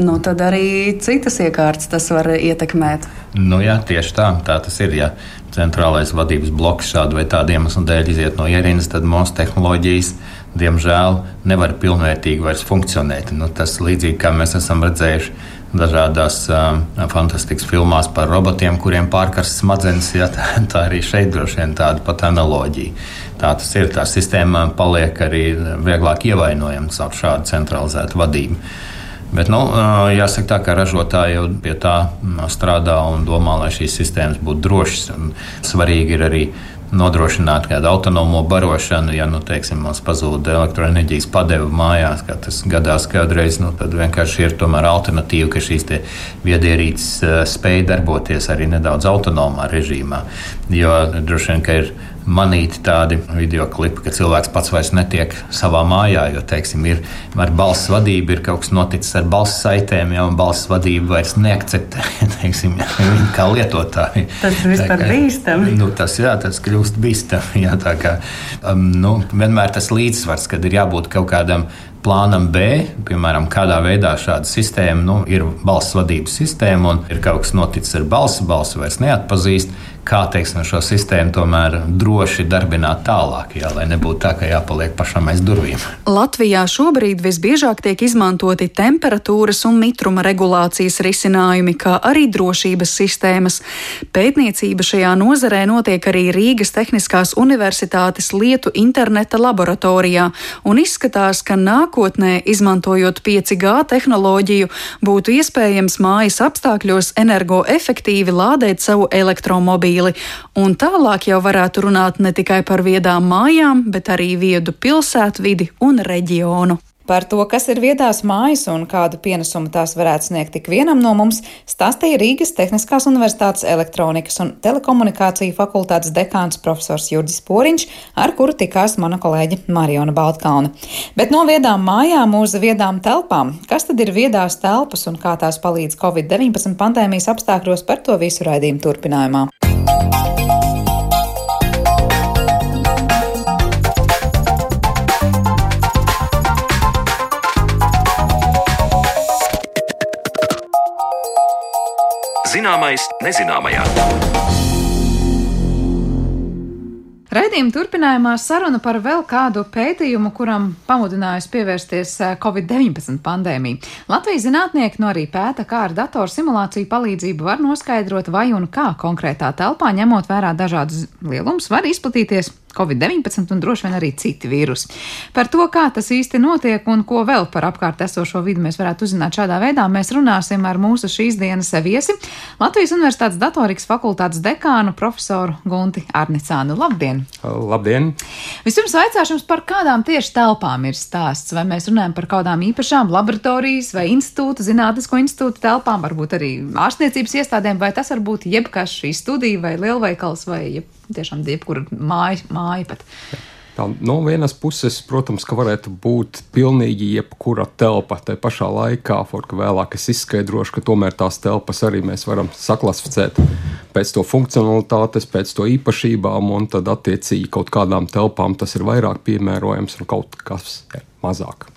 nu, 0.02 0.18
tad 0.23 0.42
arī 0.44 0.99
citas 1.02 1.40
iekārtas 1.42 1.90
tas 1.92 2.11
var 2.14 2.32
ietekmēt. 2.37 3.09
Nu, 3.38 3.62
jā, 3.64 3.78
tieši 3.88 4.18
tā, 4.18 4.28
tā 4.47 4.59
tas 4.62 4.76
ir. 4.85 4.92
Ja 4.99 5.12
centrālais 5.52 6.12
vadības 6.16 6.52
bloks 6.56 6.92
šādu 6.94 7.18
vai 7.18 7.25
tādu 7.28 7.54
iemeslu 7.56 7.85
dēļ 7.88 8.12
iziet 8.12 8.38
no 8.40 8.49
ierīnas, 8.50 8.88
tad 8.92 9.06
mūsu 9.09 9.37
tehnoloģijas 9.38 10.14
diemžēl 10.59 11.18
nevar 11.49 11.75
pilnvērtīgi 11.80 12.44
vairs 12.44 12.64
funkcionēt. 12.68 13.32
Nu, 13.37 13.49
tas 13.49 13.78
līdzīgi 13.80 14.18
kā 14.21 14.32
mēs 14.37 14.56
esam 14.59 14.85
redzējuši 14.85 15.61
dažādās 15.73 16.38
uh, 16.52 16.82
fantastiskas 17.12 17.68
filmās 17.68 18.09
par 18.12 18.28
robotiem, 18.28 18.76
kuriem 18.80 19.09
pārkars 19.12 19.54
smadzenes. 19.61 20.12
Ja, 20.16 20.28
tā, 20.32 20.49
tā 20.73 20.87
arī 20.90 21.00
šeit 21.04 21.32
droši 21.32 21.62
vien 21.62 21.76
tāda 21.78 22.04
pat 22.04 22.26
analoģija. 22.28 22.92
Tā 23.40 23.54
tas 23.59 23.71
ir. 23.78 23.88
Tā 23.92 24.04
sistēma 24.09 24.68
paliek 24.78 25.16
arī 25.25 25.44
vieglāk 25.82 26.28
ievainojama 26.28 26.92
caur 26.94 27.16
šādu 27.16 27.49
centralizētu 27.49 28.21
vadību. 28.21 28.61
Bet, 29.32 29.48
nu, 29.48 29.62
jāsaka, 30.12 30.44
tā, 30.50 30.58
ka 30.60 30.76
ražotāji 30.76 31.38
jau 31.38 31.46
pie 31.64 31.72
tā 31.80 31.96
strādā 32.52 32.98
un 33.08 33.24
domā, 33.24 33.56
lai 33.62 33.70
šīs 33.72 33.96
sistēmas 34.02 34.42
būtu 34.44 34.60
drošas. 34.66 35.08
Svarīgi 35.64 36.18
ir 36.18 36.26
arī 36.28 36.42
nodrošināt 36.92 37.66
kādu 37.70 37.88
autonomo 37.88 38.42
barošanu. 38.44 39.14
Ja 39.16 39.26
nu, 39.26 39.40
teiksim, 39.40 39.80
mums 39.80 40.02
pazūd 40.04 40.48
elektroenerģijas 40.52 41.28
padeva 41.32 41.68
mājās, 41.72 42.24
kā 42.28 42.36
tas 42.44 42.60
gadās 42.68 43.08
kādreiz, 43.08 43.56
nu, 43.62 43.72
tad 43.78 43.96
vienkārši 43.96 44.44
ir 44.44 44.56
alternatīva, 44.60 45.48
ka 45.54 45.64
šīs 45.64 45.88
viedierīces 46.44 47.48
spēj 47.48 47.86
darboties 47.88 48.50
arī 48.52 48.68
nedaudz 48.68 49.08
autonomā 49.08 49.70
režīmā. 49.72 50.22
Jo 50.68 51.06
droši 51.16 51.54
vien, 51.54 51.64
ka 51.64 51.80
ir 51.80 51.94
manīti 52.26 52.83
tādi 52.85 53.19
video 53.33 53.67
klipi, 53.71 54.05
ka 54.05 54.12
cilvēks 54.14 54.50
pats 54.55 54.73
vairs 54.73 54.93
netiek 54.95 55.35
savā 55.55 55.83
mājā, 55.88 56.29
jo, 56.37 56.43
teiksim, 56.47 56.87
ir 56.88 57.02
ar 57.41 57.52
balss 57.57 57.91
vadību, 57.93 58.37
ir 58.37 58.43
kaut 58.47 58.64
kas 58.64 58.73
noticis 58.75 59.17
ar 59.19 59.29
balss 59.33 59.62
saitēm, 59.64 60.14
jau 60.17 60.29
balss 60.38 60.69
vadība 60.71 61.17
vairs 61.17 61.37
neakceptē, 61.41 62.07
teiksim, 62.38 62.79
viņu 62.79 63.31
kā 63.37 63.49
lietotāju. 63.52 64.26
Tas 64.43 64.59
ir 64.62 64.75
vispār 64.75 65.07
bīstami. 65.11 65.76
Nu, 65.79 65.93
tas, 65.97 66.19
jā, 66.23 66.35
tas 66.43 66.62
kļūst 66.62 67.00
bīstami, 67.02 67.64
jā, 67.67 67.79
tā 67.83 67.97
kā, 68.00 68.19
um, 68.73 68.91
nu, 69.02 69.17
vienmēr 69.33 69.75
tas 69.75 69.91
līdzsvars, 69.95 70.50
kad 70.52 70.69
ir 70.69 70.79
jābūt 70.83 71.11
kaut 71.12 71.31
kādam 71.33 71.69
plānam 72.02 72.49
B, 72.52 72.83
piemēram, 73.07 73.47
kādā 73.50 73.79
veidā 73.85 74.17
šāda 74.19 74.49
sistēma 74.49 75.05
nu, 75.07 75.21
ir 75.31 75.45
balss 75.62 75.95
vadības 75.95 76.35
sistēma 76.41 76.91
un 76.91 77.02
ir 77.12 77.23
kaut 77.23 77.45
kas 77.45 77.55
noticis 77.55 77.95
ar 77.99 78.07
balsi, 78.11 78.47
balsi 78.49 78.81
vairs 78.81 78.99
neatpazīst 79.02 79.71
kā 80.04 80.25
teiksim, 80.32 80.64
šo 80.66 80.80
sistēmu 80.82 81.30
tomēr 81.35 81.76
droši 81.87 82.44
darbināt 82.50 83.04
tālāk, 83.06 83.54
jā, 83.61 83.71
lai 83.76 83.85
nebūtu 83.90 84.18
tā, 84.25 84.32
ka 84.38 84.49
jāpaliek 84.50 84.94
pašam 84.99 85.28
aiz 85.30 85.42
durvīm. 85.44 85.78
Latvijā 86.11 86.64
šobrīd 86.71 87.23
visbiežāk 87.23 87.82
tiek 87.85 88.02
izmantoti 88.02 88.66
temperatūras 88.68 89.62
un 89.68 89.78
mitruma 89.82 90.25
regulācijas 90.26 90.99
risinājumi, 91.06 91.76
kā 91.78 91.99
arī 92.11 92.26
drošības 92.35 92.94
sistēmas. 92.99 93.61
Pētniecība 94.14 94.87
šajā 94.87 95.12
nozarē 95.21 95.62
notiek 95.71 96.09
arī 96.11 96.25
Rīgas 96.35 96.75
Tehniskās 96.75 97.37
Universitātes 97.38 98.32
lietu 98.35 98.75
interneta 98.75 99.38
laboratorijā, 99.38 100.30
un 100.66 100.82
izskatās, 100.82 101.44
ka 101.47 101.54
nākotnē, 101.61 102.40
izmantojot 102.50 103.23
5G 103.23 103.76
tehnoloģiju, 103.94 104.71
būtu 105.06 105.38
iespējams 105.38 106.00
mājas 106.02 106.42
apstākļos 106.42 107.14
energoefektīvi 107.23 108.35
lādēt 108.35 108.82
savu 108.82 109.06
elektromobīlu 109.12 109.91
mobīli, 109.92 110.14
un 110.56 110.75
tālāk 110.76 111.28
jau 111.28 111.40
varētu 111.42 111.87
runāt 111.87 112.20
ne 112.20 112.32
tikai 112.32 112.62
par 112.64 112.82
viedām 112.82 113.28
mājām, 113.28 113.90
bet 113.92 114.08
arī 114.08 114.37
viedu 114.37 114.72
pilsētvidi 114.72 115.72
un 115.80 116.00
reģionu. 116.00 116.78
Par 117.02 117.25
to, 117.26 117.42
kas 117.50 117.66
ir 117.66 117.80
viedās 117.82 118.20
mājas 118.22 118.68
un 118.70 118.84
kādu 118.87 119.18
pienesumu 119.18 119.72
tās 119.75 119.96
varētu 119.99 120.28
sniegt 120.28 120.54
ik 120.54 120.68
vienam 120.70 121.00
no 121.02 121.11
mums, 121.18 121.40
stāstīja 121.66 122.20
Rīgas 122.20 122.54
Tehniskās 122.54 123.08
Universitātes 123.11 123.66
elektronikas 123.66 124.38
un 124.40 124.52
telekomunikāciju 124.62 125.52
fakultātes 125.56 126.14
dekāns 126.14 126.61
profesors 126.62 127.08
Jurģis 127.11 127.42
Poriņš, 127.49 127.87
ar 128.14 128.37
kuru 128.38 128.54
tikās 128.54 128.94
mana 129.02 129.18
kolēģe 129.18 129.64
Mariona 129.66 130.14
Baltkalna. 130.14 130.70
Bet 131.18 131.34
no 131.34 131.42
viedām 131.49 131.82
mājām 131.82 132.38
uz 132.38 132.54
viedām 132.62 133.02
telpām. 133.02 133.56
Kas 133.66 133.90
tad 133.90 133.99
ir 134.00 134.14
viedās 134.14 134.61
telpas 134.62 135.08
un 135.11 135.18
kā 135.18 135.34
tās 135.42 135.58
palīdz 135.58 135.99
Covid-19 135.99 136.78
pandēmijas 136.78 137.28
apstākļos 137.34 137.82
par 137.90 138.06
to 138.06 138.14
visu 138.22 138.46
raidījumu 138.46 138.87
turpinājumā? 138.87 139.49
Zināmais 152.62 153.02
nezināmajā. 153.19 153.83
Raidījuma 157.33 157.73
turpinājumā 157.75 158.37
saruna 158.38 158.78
par 158.78 159.00
vēl 159.02 159.25
kādu 159.26 159.64
pētījumu, 159.73 160.31
kuram 160.37 160.69
pamudinājusi 160.87 161.50
pievērsties 161.57 162.12
eh, 162.23 162.37
Covid-19 162.38 163.19
pandēmija. 163.25 163.90
Latvijas 164.12 164.47
zinātnieki 164.47 165.02
no 165.02 165.11
arī 165.11 165.25
pēta, 165.33 165.66
kā 165.66 165.88
ar 165.88 165.97
datoru 165.97 166.31
simulāciju 166.31 166.87
palīdzību 166.92 167.50
var 167.50 167.59
noskaidrot, 167.64 168.31
vai 168.31 168.52
un 168.54 168.71
kā 168.71 168.92
konkrētā 169.00 169.50
telpā, 169.59 169.90
ņemot 169.99 170.31
vērā 170.31 170.54
dažādus 170.54 171.09
lielumus, 171.19 171.66
var 171.73 171.88
izplatīties 171.90 172.52
Covid-19 172.76 173.52
un 173.52 173.61
droši 173.62 173.87
vien 173.87 173.97
arī 173.99 174.12
citi 174.19 174.50
vīrusi. 174.50 174.91
Par 175.37 175.50
to, 175.52 175.64
kā 175.73 175.88
tas 175.95 176.11
īsti 176.14 176.41
notiek 176.43 176.87
un 176.88 177.05
ko 177.09 177.23
vēl 177.29 177.49
par 177.52 177.69
apkārt 177.69 178.02
esošo 178.07 178.43
vidi 178.47 178.62
mēs 178.64 178.79
varētu 178.81 179.07
uzzināt 179.07 179.38
šādā 179.38 179.61
veidā, 179.62 179.87
mēs 179.93 180.12
runāsim 180.14 180.64
ar 180.69 180.81
mūsu 180.81 181.11
šīs 181.12 181.38
dienas 181.41 181.73
viesi 181.85 182.14
Latvijas 182.61 182.93
Universitātes 182.97 183.41
datorikas 183.41 183.87
fakultātes 183.88 184.43
dekānu 184.45 184.95
profesoru 184.97 185.57
Gunti 185.69 186.05
Arnicānu. 186.14 186.76
Labdien! 186.79 187.25
Labdien! 187.43 188.12
Vispirms 188.67 188.95
vaicāšu 188.97 189.37
jums, 189.37 189.47
par 189.49 189.64
kādām 189.69 190.05
tieši 190.07 190.35
telpām 190.37 190.87
ir 190.88 190.99
stāsts. 190.99 191.55
Vai 191.57 191.64
mēs 191.69 191.88
runājam 191.91 192.14
par 192.17 192.29
kādām 192.31 192.64
īpašām 192.69 193.12
laboratorijas 193.12 193.93
vai 193.97 194.09
institūta, 194.12 194.64
zinātnisko 194.67 195.21
institūta 195.23 195.67
telpām, 195.69 196.05
varbūt 196.05 196.37
arī 196.38 196.52
ārstniecības 196.87 197.38
iestādēm, 197.43 197.81
vai 197.83 197.93
tas 197.97 198.12
var 198.14 198.23
būt 198.25 198.47
jebkas 198.50 198.95
šī 199.02 199.12
studija 199.17 199.62
vai 199.62 199.76
lielveikals 199.81 200.47
vai 200.49 200.62
jeb, 200.79 200.88
tiešām 201.16 201.47
jebkura 201.49 201.87
māja, 201.90 202.45
māja 202.52 202.92
pat. 202.92 203.07
Tā, 203.73 203.87
no 204.04 204.19
vienas 204.21 204.52
puses, 204.52 204.99
protams, 205.09 205.47
ka 205.49 205.57
varētu 205.57 205.95
būt 206.04 206.42
pilnīgi 206.52 207.14
jebkura 207.14 207.64
telpa. 207.81 208.19
Tā 208.21 208.37
pašā 208.37 208.69
laikā, 208.69 209.16
ka 209.25 209.57
vēlāk 209.57 209.97
es 209.97 210.11
izskaidrošu, 210.12 210.76
ka 210.76 210.85
tomēr 210.92 211.16
tās 211.16 211.40
telpas 211.40 211.81
arī 211.88 212.02
mēs 212.04 212.26
varam 212.28 212.52
saklasificēt 212.52 213.40
pēc 213.97 214.12
to 214.12 214.26
funkcionalitātes, 214.28 215.28
pēc 215.33 215.57
to 215.57 215.69
īpašībām, 215.78 216.52
un 216.52 216.69
tad 216.69 216.92
attiecīgi 216.92 217.49
kaut 217.52 217.73
kādām 217.73 218.11
telpām 218.12 218.59
tas 218.61 218.76
ir 218.76 218.85
vairāk 218.88 219.25
piemērojams 219.25 220.02
un 220.02 220.11
kaut 220.11 220.37
kas 220.45 220.83
mazāk. 221.25 221.72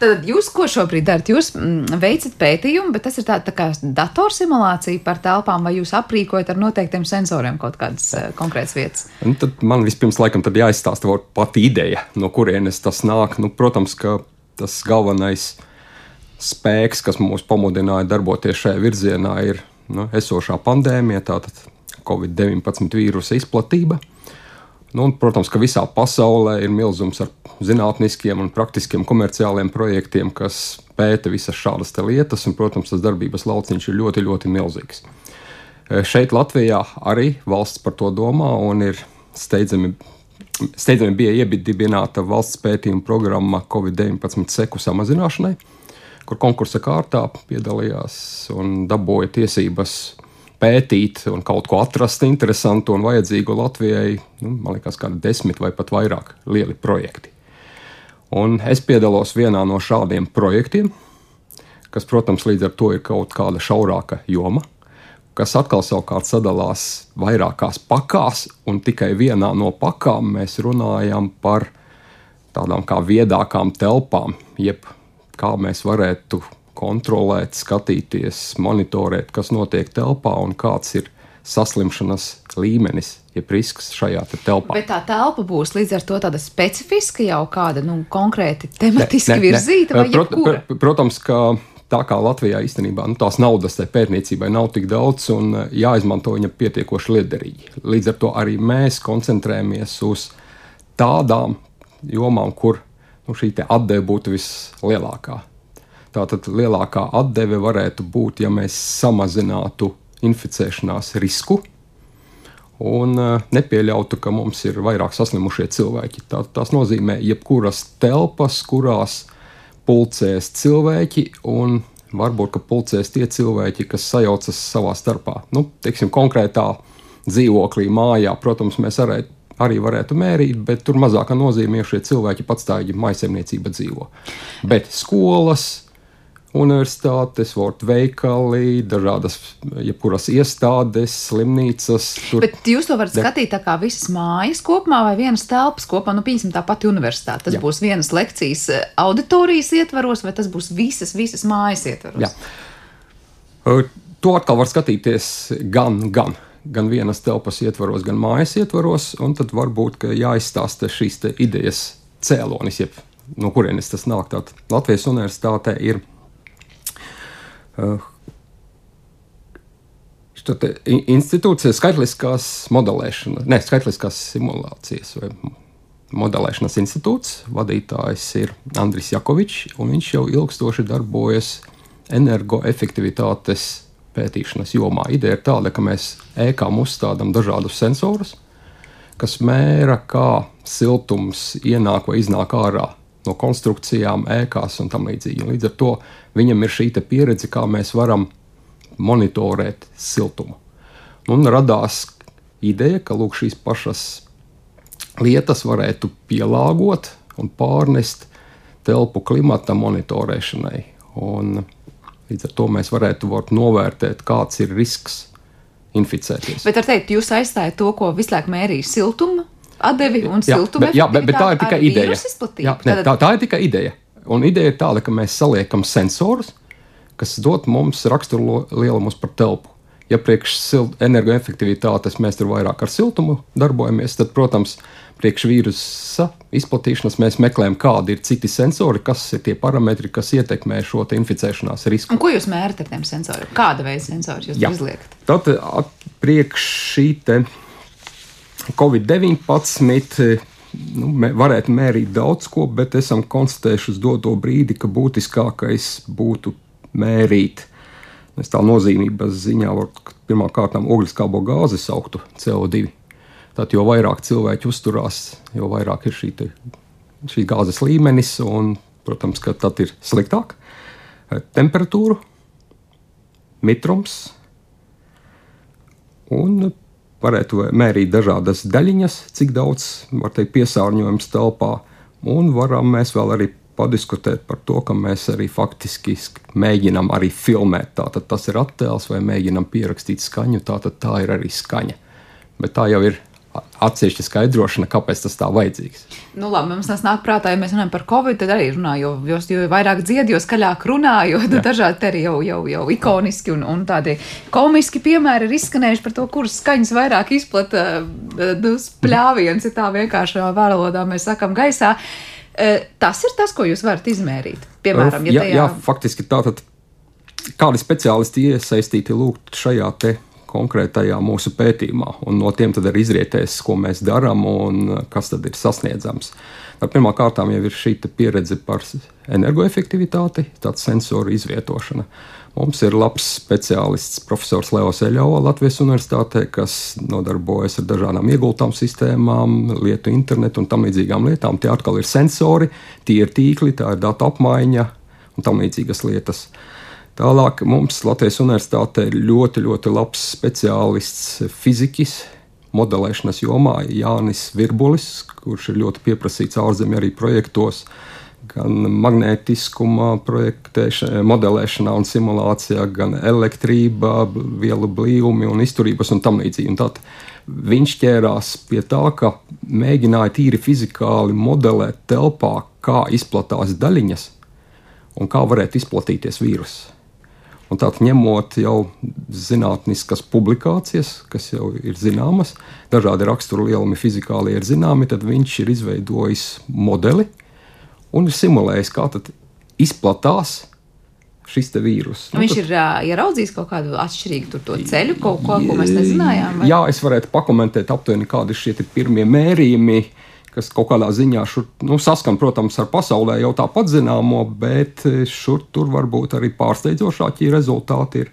Tad 0.00 0.24
jūs 0.24 0.48
ko 0.54 0.64
šobrīd 0.70 1.04
darat? 1.04 1.28
Jūs 1.28 1.50
mm, 1.52 1.98
veicat 2.00 2.36
pētījumu, 2.40 2.92
bet 2.94 3.04
tas 3.04 3.18
ir 3.20 3.26
tā, 3.28 3.36
tā 3.44 3.52
kā 3.56 3.68
datorsimulācija 3.82 5.02
par 5.04 5.20
telpām, 5.20 5.66
vai 5.66 5.74
jūs 5.76 5.92
aprīkojat 5.98 6.54
ar 6.54 6.60
noteiktiem 6.60 7.04
sensoriem 7.08 7.58
kaut 7.60 7.76
kādas 7.80 8.06
uh, 8.16 8.30
konkrētas 8.38 8.76
vietas? 8.78 9.08
Un 9.26 9.36
tad 9.40 9.60
man 9.60 9.84
vispirms 9.84 10.20
laikam 10.22 10.44
jāizstāsta 10.44 11.18
pati 11.36 11.66
ideja, 11.68 12.06
no 12.16 12.32
kurienes 12.32 12.80
tas 12.80 13.02
nāk. 13.04 13.36
Nu, 13.42 13.52
protams, 13.52 13.96
ka 13.98 14.22
tas 14.60 14.78
galvenais 14.88 15.52
spēks, 16.40 17.04
kas 17.04 17.20
mūs 17.20 17.44
pamudināja 17.44 18.08
darboties 18.08 18.56
šajā 18.56 18.80
virzienā, 18.80 19.34
ir 19.52 19.60
nu, 19.92 20.08
esošā 20.16 20.56
pandēmija, 20.64 21.26
tātad 21.28 21.60
Covid-19 22.08 22.96
vīrusa 22.96 23.36
izplatība. 23.36 24.00
Nu, 24.92 25.04
un, 25.06 25.12
protams, 25.14 25.46
ka 25.46 25.60
visā 25.62 25.84
pasaulē 25.86 26.56
ir 26.64 26.72
milzums 26.74 27.20
ar 27.22 27.30
zinātniskiem 27.62 28.40
un 28.42 28.48
praktiskiem 28.50 29.04
komerciāliem 29.06 29.70
projektiem, 29.70 30.32
kas 30.34 30.80
pēta 30.98 31.30
visas 31.30 31.54
šādas 31.54 31.94
lietas, 32.02 32.46
un, 32.48 32.56
protams, 32.58 32.90
tas 32.90 33.02
darbības 33.04 33.46
lauciņš 33.46 33.86
ir 33.88 33.98
ļoti, 34.00 34.24
ļoti 34.26 34.50
milzīgs. 34.50 35.04
E, 35.86 36.02
šeit 36.02 36.34
Latvijā 36.34 36.82
arī 37.06 37.36
valsts 37.46 37.78
par 37.84 37.94
to 38.00 38.10
domā 38.10 38.50
un 38.66 38.82
ir 38.90 38.98
steidzami. 39.38 39.94
Steidzami 40.60 41.14
bija 41.16 41.32
iedibināta 41.38 42.24
valsts 42.26 42.58
pētījuma 42.60 43.04
programma 43.06 43.62
Covid-19 43.70 44.50
seku 44.52 44.82
samazināšanai, 44.82 45.54
kur 46.28 46.40
konkursa 46.42 46.82
kārtā 46.82 47.22
piedalījās 47.48 48.50
un 48.52 48.88
dabūja 48.90 49.30
tiesības 49.38 49.94
pētīt 50.60 51.24
un 51.30 51.42
kaut 51.46 51.68
ko 51.70 51.80
atrast 51.80 52.24
interesantu 52.26 52.94
un 52.94 53.04
vajadzīgu 53.06 53.56
Latvijai, 53.56 54.16
nu, 54.44 54.54
man 54.60 54.76
liekas, 54.76 54.98
kādi 55.00 55.20
desmit 55.24 55.60
vai 55.62 55.72
pat 55.76 55.92
vairāk 55.94 56.34
lieli 56.46 56.76
projekti. 56.76 57.32
Un 58.36 58.60
es 58.62 58.82
piedalos 58.86 59.32
vienā 59.34 59.64
no 59.66 59.80
šādiem 59.82 60.28
projektiem, 60.30 60.92
kas, 61.90 62.06
protams, 62.06 62.46
līdz 62.46 62.68
ar 62.68 62.76
to 62.78 62.92
ir 62.94 63.02
kaut 63.02 63.34
kāda 63.34 63.62
šaurāka 63.62 64.20
joma, 64.30 64.62
kas 65.34 65.56
atkal 65.58 65.82
savukārt 65.82 66.28
sadalās 66.28 66.84
vairākās 67.18 67.80
pakās, 67.90 68.46
un 68.68 68.78
tikai 68.84 69.14
vienā 69.18 69.50
no 69.56 69.72
pakām 69.74 70.36
mēs 70.36 70.60
runājam 70.62 71.32
par 71.42 71.70
tādām 72.54 72.84
kā 72.86 73.00
viedākām 73.02 73.72
telpām, 73.78 74.36
jeb 74.58 74.86
kā 75.40 75.54
mēs 75.56 75.82
varētu 75.88 76.42
kontrolēt, 76.78 77.56
skatīties, 77.58 78.58
monitorēt, 78.62 79.32
kas 79.34 79.52
notiek 79.54 79.90
telpā 79.94 80.36
un 80.42 80.54
kāds 80.58 80.96
ir 81.00 81.10
saslimšanas 81.46 82.26
līmenis, 82.60 83.14
jeb 83.34 83.50
risks 83.54 83.90
šajā 83.96 84.22
te 84.30 84.38
telpā. 84.44 84.76
Bet 84.76 84.90
tā 84.90 85.00
telpa 85.08 85.44
būs 85.46 85.74
līdz 85.76 85.96
ar 85.98 86.06
to 86.06 86.20
tāda 86.22 86.40
specifiska 86.42 87.24
jau 87.26 87.42
kāda 87.52 87.82
nu, 87.84 88.02
konkrēti 88.10 88.70
tematiski 88.78 89.34
ne, 89.34 89.38
ne, 89.38 89.44
virzīta 89.48 89.96
ne. 89.96 90.02
vai 90.02 90.12
Prot, 90.14 90.34
jebkura? 90.34 90.62
pr, 90.68 90.78
protams, 90.82 91.18
ka 91.24 91.40
tā 91.90 92.02
kā 92.06 92.18
Latvijā 92.22 92.60
īstenībā 92.66 93.06
nu, 93.10 93.16
tās 93.18 93.40
naudas 93.42 93.78
tai 93.78 93.88
pētniecībai 93.90 94.50
nav 94.52 94.70
tik 94.76 94.86
daudz 94.90 95.30
un 95.34 95.54
eh, 95.64 95.74
jāizmanto 95.84 96.36
viņa 96.36 96.52
pietiekoši 96.60 97.16
liederīgi. 97.18 97.74
Līdz 97.82 98.12
ar 98.12 98.20
to 98.22 98.34
arī 98.42 98.58
mēs 98.60 99.00
koncentrējamies 99.04 99.96
uz 100.06 100.30
tādām 101.00 101.56
jomām, 102.06 102.52
kur 102.52 102.82
nu, 103.26 103.36
šī 103.36 103.54
atdeve 103.66 104.04
būtu 104.06 104.36
vislielākā. 104.36 105.40
Tātad 106.14 106.48
lielākā 106.50 107.06
atdeve 107.14 107.60
varētu 107.62 108.02
būt, 108.02 108.42
ja 108.42 108.50
mēs 108.50 108.74
samazinātu 109.00 109.92
inficēšanās 110.26 111.14
risku 111.22 111.60
un 112.80 113.18
uh, 113.20 113.44
nepieļautu, 113.52 114.18
ka 114.20 114.32
mums 114.34 114.62
ir 114.64 114.80
vairāk 114.82 115.14
saslimušie 115.14 115.68
cilvēki. 115.76 116.24
Tā, 116.32 116.42
tas 116.56 116.72
nozīmē, 116.72 117.18
jebkuras 117.22 117.84
telpas, 118.00 118.62
kurās 118.66 119.24
pulcēs 119.88 120.50
cilvēki, 120.56 121.26
un 121.50 121.80
varbūt 122.16 122.58
pulcēs 122.68 123.12
tie 123.14 123.26
cilvēki, 123.30 123.86
kas 123.90 124.06
sajaucas 124.10 124.56
savā 124.56 124.94
starpā. 124.98 125.42
Nu, 125.54 125.68
teiksim, 125.84 126.10
konkrētā 126.12 126.72
dzīvoklī, 127.28 127.86
mājā, 127.92 128.32
protams, 128.40 128.80
mēs 128.82 128.98
arī, 129.04 129.20
arī 129.60 129.78
varētu 129.82 130.16
mērīt, 130.18 130.64
bet 130.66 130.82
tur 130.86 130.98
mazākā 131.00 131.36
nozīmē, 131.38 131.84
šie 131.86 132.00
cilvēki 132.08 132.46
patstāvīgi 132.48 132.96
maisaimniecība 132.96 133.72
dzīvo. 133.76 134.08
Bet 134.70 134.88
skolas, 134.94 135.89
universitātes, 136.56 137.52
vārtu 137.54 137.86
veikali, 137.86 138.80
dažādas, 138.86 139.36
jebkuras 139.86 140.26
iestādes, 140.32 141.14
slimnīcas. 141.28 142.08
Tur. 142.30 142.42
Bet 142.42 142.66
jūs 142.66 142.88
to 142.88 142.96
varat 142.98 143.14
skatīt 143.14 143.52
tā 143.52 143.60
kā 143.62 143.76
visas 143.82 144.08
mājas 144.10 144.62
kopumā 144.66 145.04
vai 145.06 145.14
vienas 145.20 145.46
telpas 145.50 145.86
kopumā, 145.90 146.16
nu, 146.18 146.24
piemēram, 146.26 146.54
tā 146.56 146.64
pati 146.66 146.90
universitāte. 146.90 147.46
Tas 147.46 147.56
Jā. 147.56 147.62
būs 147.62 147.80
vienas 147.84 148.10
lekcijas 148.16 148.66
eh, 148.74 148.84
auditorijas 148.98 149.70
ietvaros, 149.78 150.24
vai 150.26 150.34
tas 150.34 150.50
būs 150.50 150.72
visas, 150.74 151.14
visas 151.14 151.46
mājas 151.46 151.86
ietvaros? 151.92 152.26
Jā. 152.26 153.82
To 154.20 154.34
atkal 154.36 154.58
var 154.58 154.68
skatīties 154.68 155.26
gan, 155.72 156.02
gan. 156.12 156.34
Gan 156.60 156.90
vienas 156.92 157.22
telpas 157.24 157.62
ietvaros, 157.64 158.02
gan 158.04 158.18
mājas 158.20 158.58
ietvaros, 158.60 159.14
un 159.22 159.32
tad 159.38 159.54
varbūt 159.56 160.10
jāizstāsta 160.12 160.90
šīs 160.92 161.22
idejas 161.40 161.84
cēlonis, 162.20 162.82
jeb 162.82 162.98
no 163.40 163.48
kurienes 163.54 163.88
tas 163.88 164.04
nāk. 164.10 164.28
Tātad 164.28 164.58
Latvijas 164.72 165.06
universitātē 165.08 165.78
ir 165.80 166.02
Šo 170.40 170.56
institūciju 170.86 171.74
skaitliskās 171.76 172.44
modelēšanas, 172.72 173.44
ne 173.50 173.58
skaitliskās 173.60 174.16
simulācijas 174.32 175.18
vai 175.18 175.28
modelēšanas 176.16 176.78
institūts. 176.80 177.34
Vadītājs 177.52 178.24
ir 178.40 178.54
Andris 178.80 179.12
Jakovičs, 179.12 179.76
un 179.78 179.92
viņš 179.94 180.12
jau 180.14 180.24
ilgstoši 180.32 180.86
darbojas 180.88 181.58
energoefektivitātes 182.10 183.66
pētīšanas 184.16 184.74
jomā. 184.74 185.06
Ideja 185.12 185.38
ir 185.38 185.44
tāda, 185.46 185.70
ka 185.74 185.84
mēs 185.84 186.16
ēkām 186.40 186.80
uzstādām 186.82 187.34
dažādus 187.36 187.78
sensorus, 187.78 188.34
kas 189.20 189.38
mēra, 189.44 190.00
kā 190.08 190.46
siltums 190.66 191.52
ienāk 191.62 192.08
vai 192.10 192.18
iznāk 192.22 192.56
ārā 192.56 192.88
no 193.26 193.34
konstrukcijām, 193.38 194.24
ēkās 194.30 194.80
un 194.82 194.88
tam 194.92 195.08
līdzīgi. 195.10 195.46
Līdz 195.52 195.68
ar 195.68 195.76
to 195.80 195.90
viņam 196.38 196.64
ir 196.64 196.74
šī 196.76 196.90
pieredze, 197.08 197.50
kā 197.52 197.66
mēs 197.68 197.92
varam 197.94 198.28
monitorēt 199.00 199.86
siltumu. 199.96 200.56
Un 201.30 201.46
radās 201.46 202.06
ideja, 202.64 203.00
ka 203.04 203.14
lūk, 203.14 203.36
šīs 203.38 203.56
pašas 203.64 204.04
lietas 205.20 205.64
varētu 205.68 206.10
pielāgot 206.30 207.12
un 207.40 207.48
pārnest 207.48 208.26
telpu 208.86 209.22
klimata 209.24 209.76
monitorēšanai. 209.76 210.84
Un 211.20 211.62
līdz 212.30 212.48
ar 212.48 212.54
to 212.56 212.68
mēs 212.72 212.92
varētu 212.92 213.30
novērtēt, 213.56 214.24
kāds 214.26 214.62
ir 214.64 214.74
risks 214.74 215.26
inficēties. 215.96 216.64
Bet 216.64 216.78
ar 216.78 216.86
teikt, 216.86 217.10
jūs 217.10 217.30
aizstājat 217.34 217.76
to, 217.80 217.90
ko 217.98 218.12
visu 218.16 218.34
laiku 218.34 218.52
mērīja 218.52 218.86
siltuma 218.86 219.46
atdevi 219.80 220.22
un 220.28 220.44
siltuma. 220.44 220.92
Jā, 220.96 221.08
bet, 221.12 221.26
bet 221.28 221.38
tā 221.40 221.50
ir 221.54 221.60
tikai 221.64 221.80
ideja. 221.88 222.20
Jā, 222.60 222.76
ne, 222.86 222.96
tā, 223.06 223.16
tā 223.20 223.34
ir 223.34 223.42
tikai 223.46 223.60
ideja. 223.66 223.96
Un 224.30 224.44
ideja 224.46 224.72
ir 224.72 224.78
tāda, 224.80 225.02
ka 225.04 225.12
mēs 225.14 225.34
saliekam 225.40 225.84
sensorus, 225.86 226.52
kas 227.20 227.38
dod 227.42 227.68
mums 227.70 228.04
raksturu 228.08 228.64
lielumus 228.70 229.16
par 229.20 229.32
telpu. 229.36 229.72
Ja 230.10 230.18
priekš 230.18 230.56
energoefektivitātes 231.06 232.16
mēs 232.18 232.40
tur 232.40 232.48
vairāk 232.50 232.80
ar 232.82 232.90
siltumu 232.90 233.36
darbojamies, 233.54 234.16
tad, 234.18 234.32
protams, 234.34 234.74
priekš 235.20 235.44
vīrusa 235.46 236.26
izplatīšanas 236.56 237.18
mēs 237.22 237.38
meklējam, 237.42 237.76
kādi 237.78 238.16
ir 238.16 238.24
citi 238.26 238.50
sensori, 238.50 239.02
kas 239.06 239.22
ir 239.36 239.44
tie 239.46 239.54
parametri, 239.58 240.10
kas 240.10 240.32
ietekmē 240.34 240.80
šo 240.86 241.04
inficēšanās 241.14 241.86
risku. 241.92 242.16
Un 242.16 242.22
ko 242.22 242.32
jūs 242.32 242.48
mērat 242.50 242.82
ar 242.82 242.90
tiem 242.90 243.06
sensoriem? 243.06 243.52
Kāda 243.54 243.86
veida 243.86 244.02
sensori 244.02 244.50
jūs 244.50 244.58
izliekat? 244.58 245.14
Tad 245.30 245.46
priekš 246.24 246.66
šī 246.94 247.06
Covid-19 248.76 250.40
nu, 250.96 251.08
mē, 251.22 251.32
varētu 251.36 251.72
mērīt 251.74 252.12
daudz 252.14 252.48
ko, 252.50 252.66
bet 252.66 252.94
esam 252.98 253.22
konstatējuši 253.22 253.94
uz 253.94 253.98
doto 254.02 254.34
brīdi, 254.38 254.76
ka 254.78 254.90
būtiskākais 254.90 255.90
būtu 256.06 256.54
mērīt. 257.00 257.66
Es 258.40 258.52
tā 258.52 258.62
nozīmības 258.64 259.34
ziņā 259.44 259.72
pirmkārt 260.30 260.78
ogliskābo 260.80 261.42
gāzi 261.44 261.80
sauktu 261.80 262.22
CO2. 262.40 262.86
Tad, 263.58 263.74
jo 263.74 263.82
vairāk 263.84 264.22
cilvēki 264.24 264.68
uzturās, 264.70 265.36
jo 265.56 265.68
vairāk 265.72 266.06
ir 266.08 266.16
šī, 266.16 266.30
te, 266.38 266.48
šī 267.28 267.44
gāzes 267.50 267.82
līmenis, 267.82 268.36
un, 268.46 268.76
protams, 269.04 269.42
ka 269.42 269.52
tad 269.58 269.82
ir 269.82 269.92
sliktāk. 270.00 270.54
Temperatūra, 271.56 272.16
mitrums 273.66 274.30
un 276.30 276.70
varētu 277.22 277.70
mērīt 277.76 278.10
dažādas 278.12 278.64
daļiņas, 278.68 279.16
cik 279.36 279.54
daudz 279.56 279.86
teikt, 280.34 280.52
piesārņojums 280.56 281.30
telpā, 281.32 281.72
un 282.28 282.52
varam 282.56 282.92
mēs 282.94 283.14
vēl 283.16 283.34
arī 283.36 283.50
padiskutēt 283.80 284.44
par 284.48 284.60
to, 284.68 284.80
ka 284.84 284.96
mēs 284.96 285.28
arī 285.32 285.46
faktiski 285.48 286.16
mēģinām 286.60 287.08
arī 287.16 287.30
filmēt. 287.32 287.94
Tātad 288.00 288.26
tas 288.28 288.48
ir 288.50 288.58
attēls 288.60 289.08
vai 289.12 289.22
mēģinām 289.24 289.68
pierakstīt 289.72 290.20
skaņu, 290.24 290.60
tātad 290.68 290.98
tā 291.00 291.22
ir 291.24 291.32
arī 291.38 291.52
skaņa. 291.52 291.96
Bet 292.60 292.76
tā 292.76 292.90
jau 292.92 293.00
ir 293.08 293.16
atsevišķa 293.84 294.24
skaidrošana, 294.26 294.88
kāpēc 294.90 295.22
tas 295.24 295.36
tā 295.40 295.48
vajadzīgs. 295.52 296.04
Nu, 296.38 296.50
labi, 296.52 296.72
mums 296.74 296.88
tas 296.90 297.02
nāk 297.04 297.22
prātā, 297.24 297.52
ja 297.54 297.58
mēs 297.60 297.74
runājam 297.74 297.92
par 297.92 298.04
covid, 298.10 298.38
tad 298.40 298.52
arī 298.54 298.70
runā, 298.74 298.94
jo, 299.00 299.12
jo, 299.28 299.38
vairāk 299.72 300.02
dzied, 300.06 300.32
jo 300.32 300.40
skaļāk 300.42 300.86
runā, 300.90 301.16
jo 301.32 301.40
dažādi 301.68 302.10
arī 302.10 302.24
jau, 302.26 302.36
jau, 302.46 302.60
jau 302.70 302.86
ikoniski 302.94 303.54
un, 303.54 303.64
un 303.66 303.84
tādi 303.88 304.16
komiski 304.54 305.02
piemēri 305.04 305.48
ir 305.48 305.56
izskanējuši 305.58 306.04
par 306.06 306.16
to, 306.18 306.26
kuras 306.32 306.58
skaņas 306.60 306.94
vairāk 306.96 307.34
izplata 307.36 307.86
nu, 308.04 308.74
spļāviens, 308.80 309.68
ja 309.68 309.76
tā 309.76 309.90
vienkāršā 309.96 310.50
valodā 310.56 311.06
mēs 311.08 311.28
sakam 311.30 311.56
gaisā. 311.56 311.96
E, 312.60 312.72
tas 313.00 313.22
ir 313.24 313.36
tas, 313.38 313.54
ko 313.56 313.64
jūs 313.64 313.84
varat 313.86 314.06
izmērīt. 314.10 314.66
Piemēram, 314.84 315.28
ja 315.30 315.40
tajā... 315.40 315.54
jā, 315.54 315.62
jā, 315.62 315.68
faktiski 315.84 316.26
tātad 316.28 316.60
kādi 317.60 317.80
speciālisti 317.80 318.50
iesaistīti 318.52 319.16
lūgt 319.16 319.56
šajā 319.56 319.88
te 320.02 320.16
konkrētajā 320.50 321.18
mūsu 321.22 321.54
pētījumā, 321.58 322.16
un 322.28 322.40
no 322.42 322.50
tiem 322.56 322.74
tad 322.76 322.88
arī 322.90 323.04
izrietēs, 323.04 323.60
ko 323.64 323.76
mēs 323.80 324.02
darām 324.06 324.42
un 324.48 325.04
kas 325.12 325.32
tad 325.32 325.46
ir 325.46 325.56
sasniedzams. 325.58 326.32
Pirmkārt, 326.80 327.38
jau 327.38 327.62
ir 327.68 327.74
šī 327.76 327.96
pieredze 328.16 328.56
par 328.64 328.84
energoefektivitāti, 329.28 330.46
tāda 330.64 330.80
sensoru 330.80 331.34
izvietošana. 331.36 332.06
Mums 332.56 332.80
ir 332.82 332.96
labs 332.98 333.26
speciālists, 333.36 334.22
profesors 334.26 334.72
Leos 334.74 335.02
Eļova 335.06 335.42
Latvijas 335.44 335.78
Universitātē, 335.84 336.46
kas 336.50 336.96
nodarbojas 336.98 337.78
ar 337.78 337.86
dažādām 337.92 338.32
iegultām 338.32 338.72
sistēmām, 338.74 339.76
lietu 339.84 340.10
internetu 340.10 340.64
un 340.64 340.66
tam 340.72 340.88
līdzīgām 340.88 341.28
lietām. 341.30 341.60
Tie 341.60 341.70
atkal 341.70 342.00
ir 342.00 342.08
sensori, 342.08 342.72
tie 343.06 343.20
ir 343.22 343.30
tīkli, 343.36 343.76
tā 343.78 343.94
ir 343.94 344.02
datu 344.02 344.26
apmaiņa 344.32 344.88
un 345.36 345.46
tam 345.46 345.62
līdzīgas 345.62 346.02
lietas. 346.08 346.48
Uh, 346.50 346.79
Tālāk 347.18 347.64
mums 347.68 347.98
Latvijas 348.06 348.38
Universitātē 348.40 349.08
ir 349.10 349.16
ļoti, 349.18 349.64
ļoti 349.66 349.90
labs 349.92 350.22
speciālists 350.36 351.50
fizikas 351.52 352.20
modelēšanas 352.76 353.42
jomā, 353.42 353.80
Jānis 353.90 354.50
Virbulis, 354.56 355.08
kurš 355.42 355.72
ir 355.72 355.80
ļoti 355.82 356.04
pieprasīts 356.06 356.60
ārzemju 356.60 357.00
arī 357.00 357.10
projektos, 357.16 357.82
gan 358.50 358.86
magnētiskuma 359.02 360.12
modelēšanā 361.26 361.94
un 361.98 362.06
simulācijā, 362.08 362.86
gan 362.94 363.16
elektrībā, 363.18 364.14
vielu 364.62 364.88
blīvumi 364.90 365.50
un 365.50 365.62
izturības 365.64 366.14
un 366.14 366.22
tam 366.24 366.40
līdzīgi. 366.42 366.70
Un 366.72 366.78
tad 366.80 367.02
viņš 367.46 367.96
ķērās 368.00 368.52
pie 368.70 368.82
tā, 368.86 369.02
ka 369.18 369.34
mēģināja 369.66 370.34
tīri 370.38 370.62
fizikāli 370.62 371.36
modelēt 371.36 372.00
telpā, 372.10 372.54
kā 372.80 373.04
izplatās 373.12 373.76
daļiņas 373.78 374.30
un 375.20 375.28
kā 375.30 375.44
varētu 375.46 375.80
izplatīties 375.80 376.40
vīruss. 376.40 376.99
Un 377.70 377.78
tātad, 377.78 378.02
ņemot 378.02 378.56
jau 378.58 378.88
zinātniskas 379.30 380.24
publikācijas, 380.26 381.20
kas 381.30 381.52
jau 381.52 381.70
ir 381.78 381.94
zināmas, 381.98 382.56
dažādi 382.90 383.28
rakstura 383.28 383.68
lielumi 383.68 383.98
fizikāli 383.98 384.56
ir 384.58 384.66
zināmi, 384.66 385.06
tad 385.10 385.22
viņš 385.26 385.60
ir 385.62 385.70
izveidojis 385.76 386.48
modeli 386.66 387.28
un 388.10 388.26
ir 388.26 388.34
simulējis, 388.34 388.90
kā 388.90 389.06
tad 389.14 389.30
izplatās 389.78 390.64
šis 391.50 391.72
vīrus. 391.82 392.28
Nu, 392.34 392.42
viņš 392.42 392.56
tad, 392.56 392.62
ir 392.62 392.74
uh, 392.74 392.98
ieraudzījis 393.10 393.54
kaut 393.56 393.70
kādu 393.72 393.96
atšķirīgu 393.98 394.60
ceļu, 394.86 395.16
kaut 395.22 395.42
ko, 395.46 395.58
ko 395.66 395.78
mēs 395.78 395.92
nezinājām. 395.94 396.60
Vai? 396.60 396.70
Jā, 396.70 396.80
es 396.90 397.00
varētu 397.02 397.30
pakomentēt 397.32 397.90
aptuveni, 397.90 398.28
kādi 398.30 398.54
ir 398.54 398.60
šie 398.60 398.74
pirmie 398.94 399.26
mērījumi 399.26 400.00
kas 400.54 400.70
kaut 400.74 400.90
kādā 400.90 401.10
ziņā 401.14 401.44
šur, 401.48 401.66
nu, 401.86 401.98
saskan, 402.02 402.38
protams, 402.40 402.78
ar 402.82 402.88
pasaulē 402.92 403.38
jau 403.42 403.52
tāpat 403.56 403.90
zināmo, 403.92 404.42
bet 404.62 405.04
eh, 405.08 405.22
šur 405.28 405.66
tur 405.74 405.90
varbūt 405.92 406.36
arī 406.38 406.52
pārsteidzošākie 406.58 407.50
rezultāti 407.54 408.24
ir. 408.24 408.32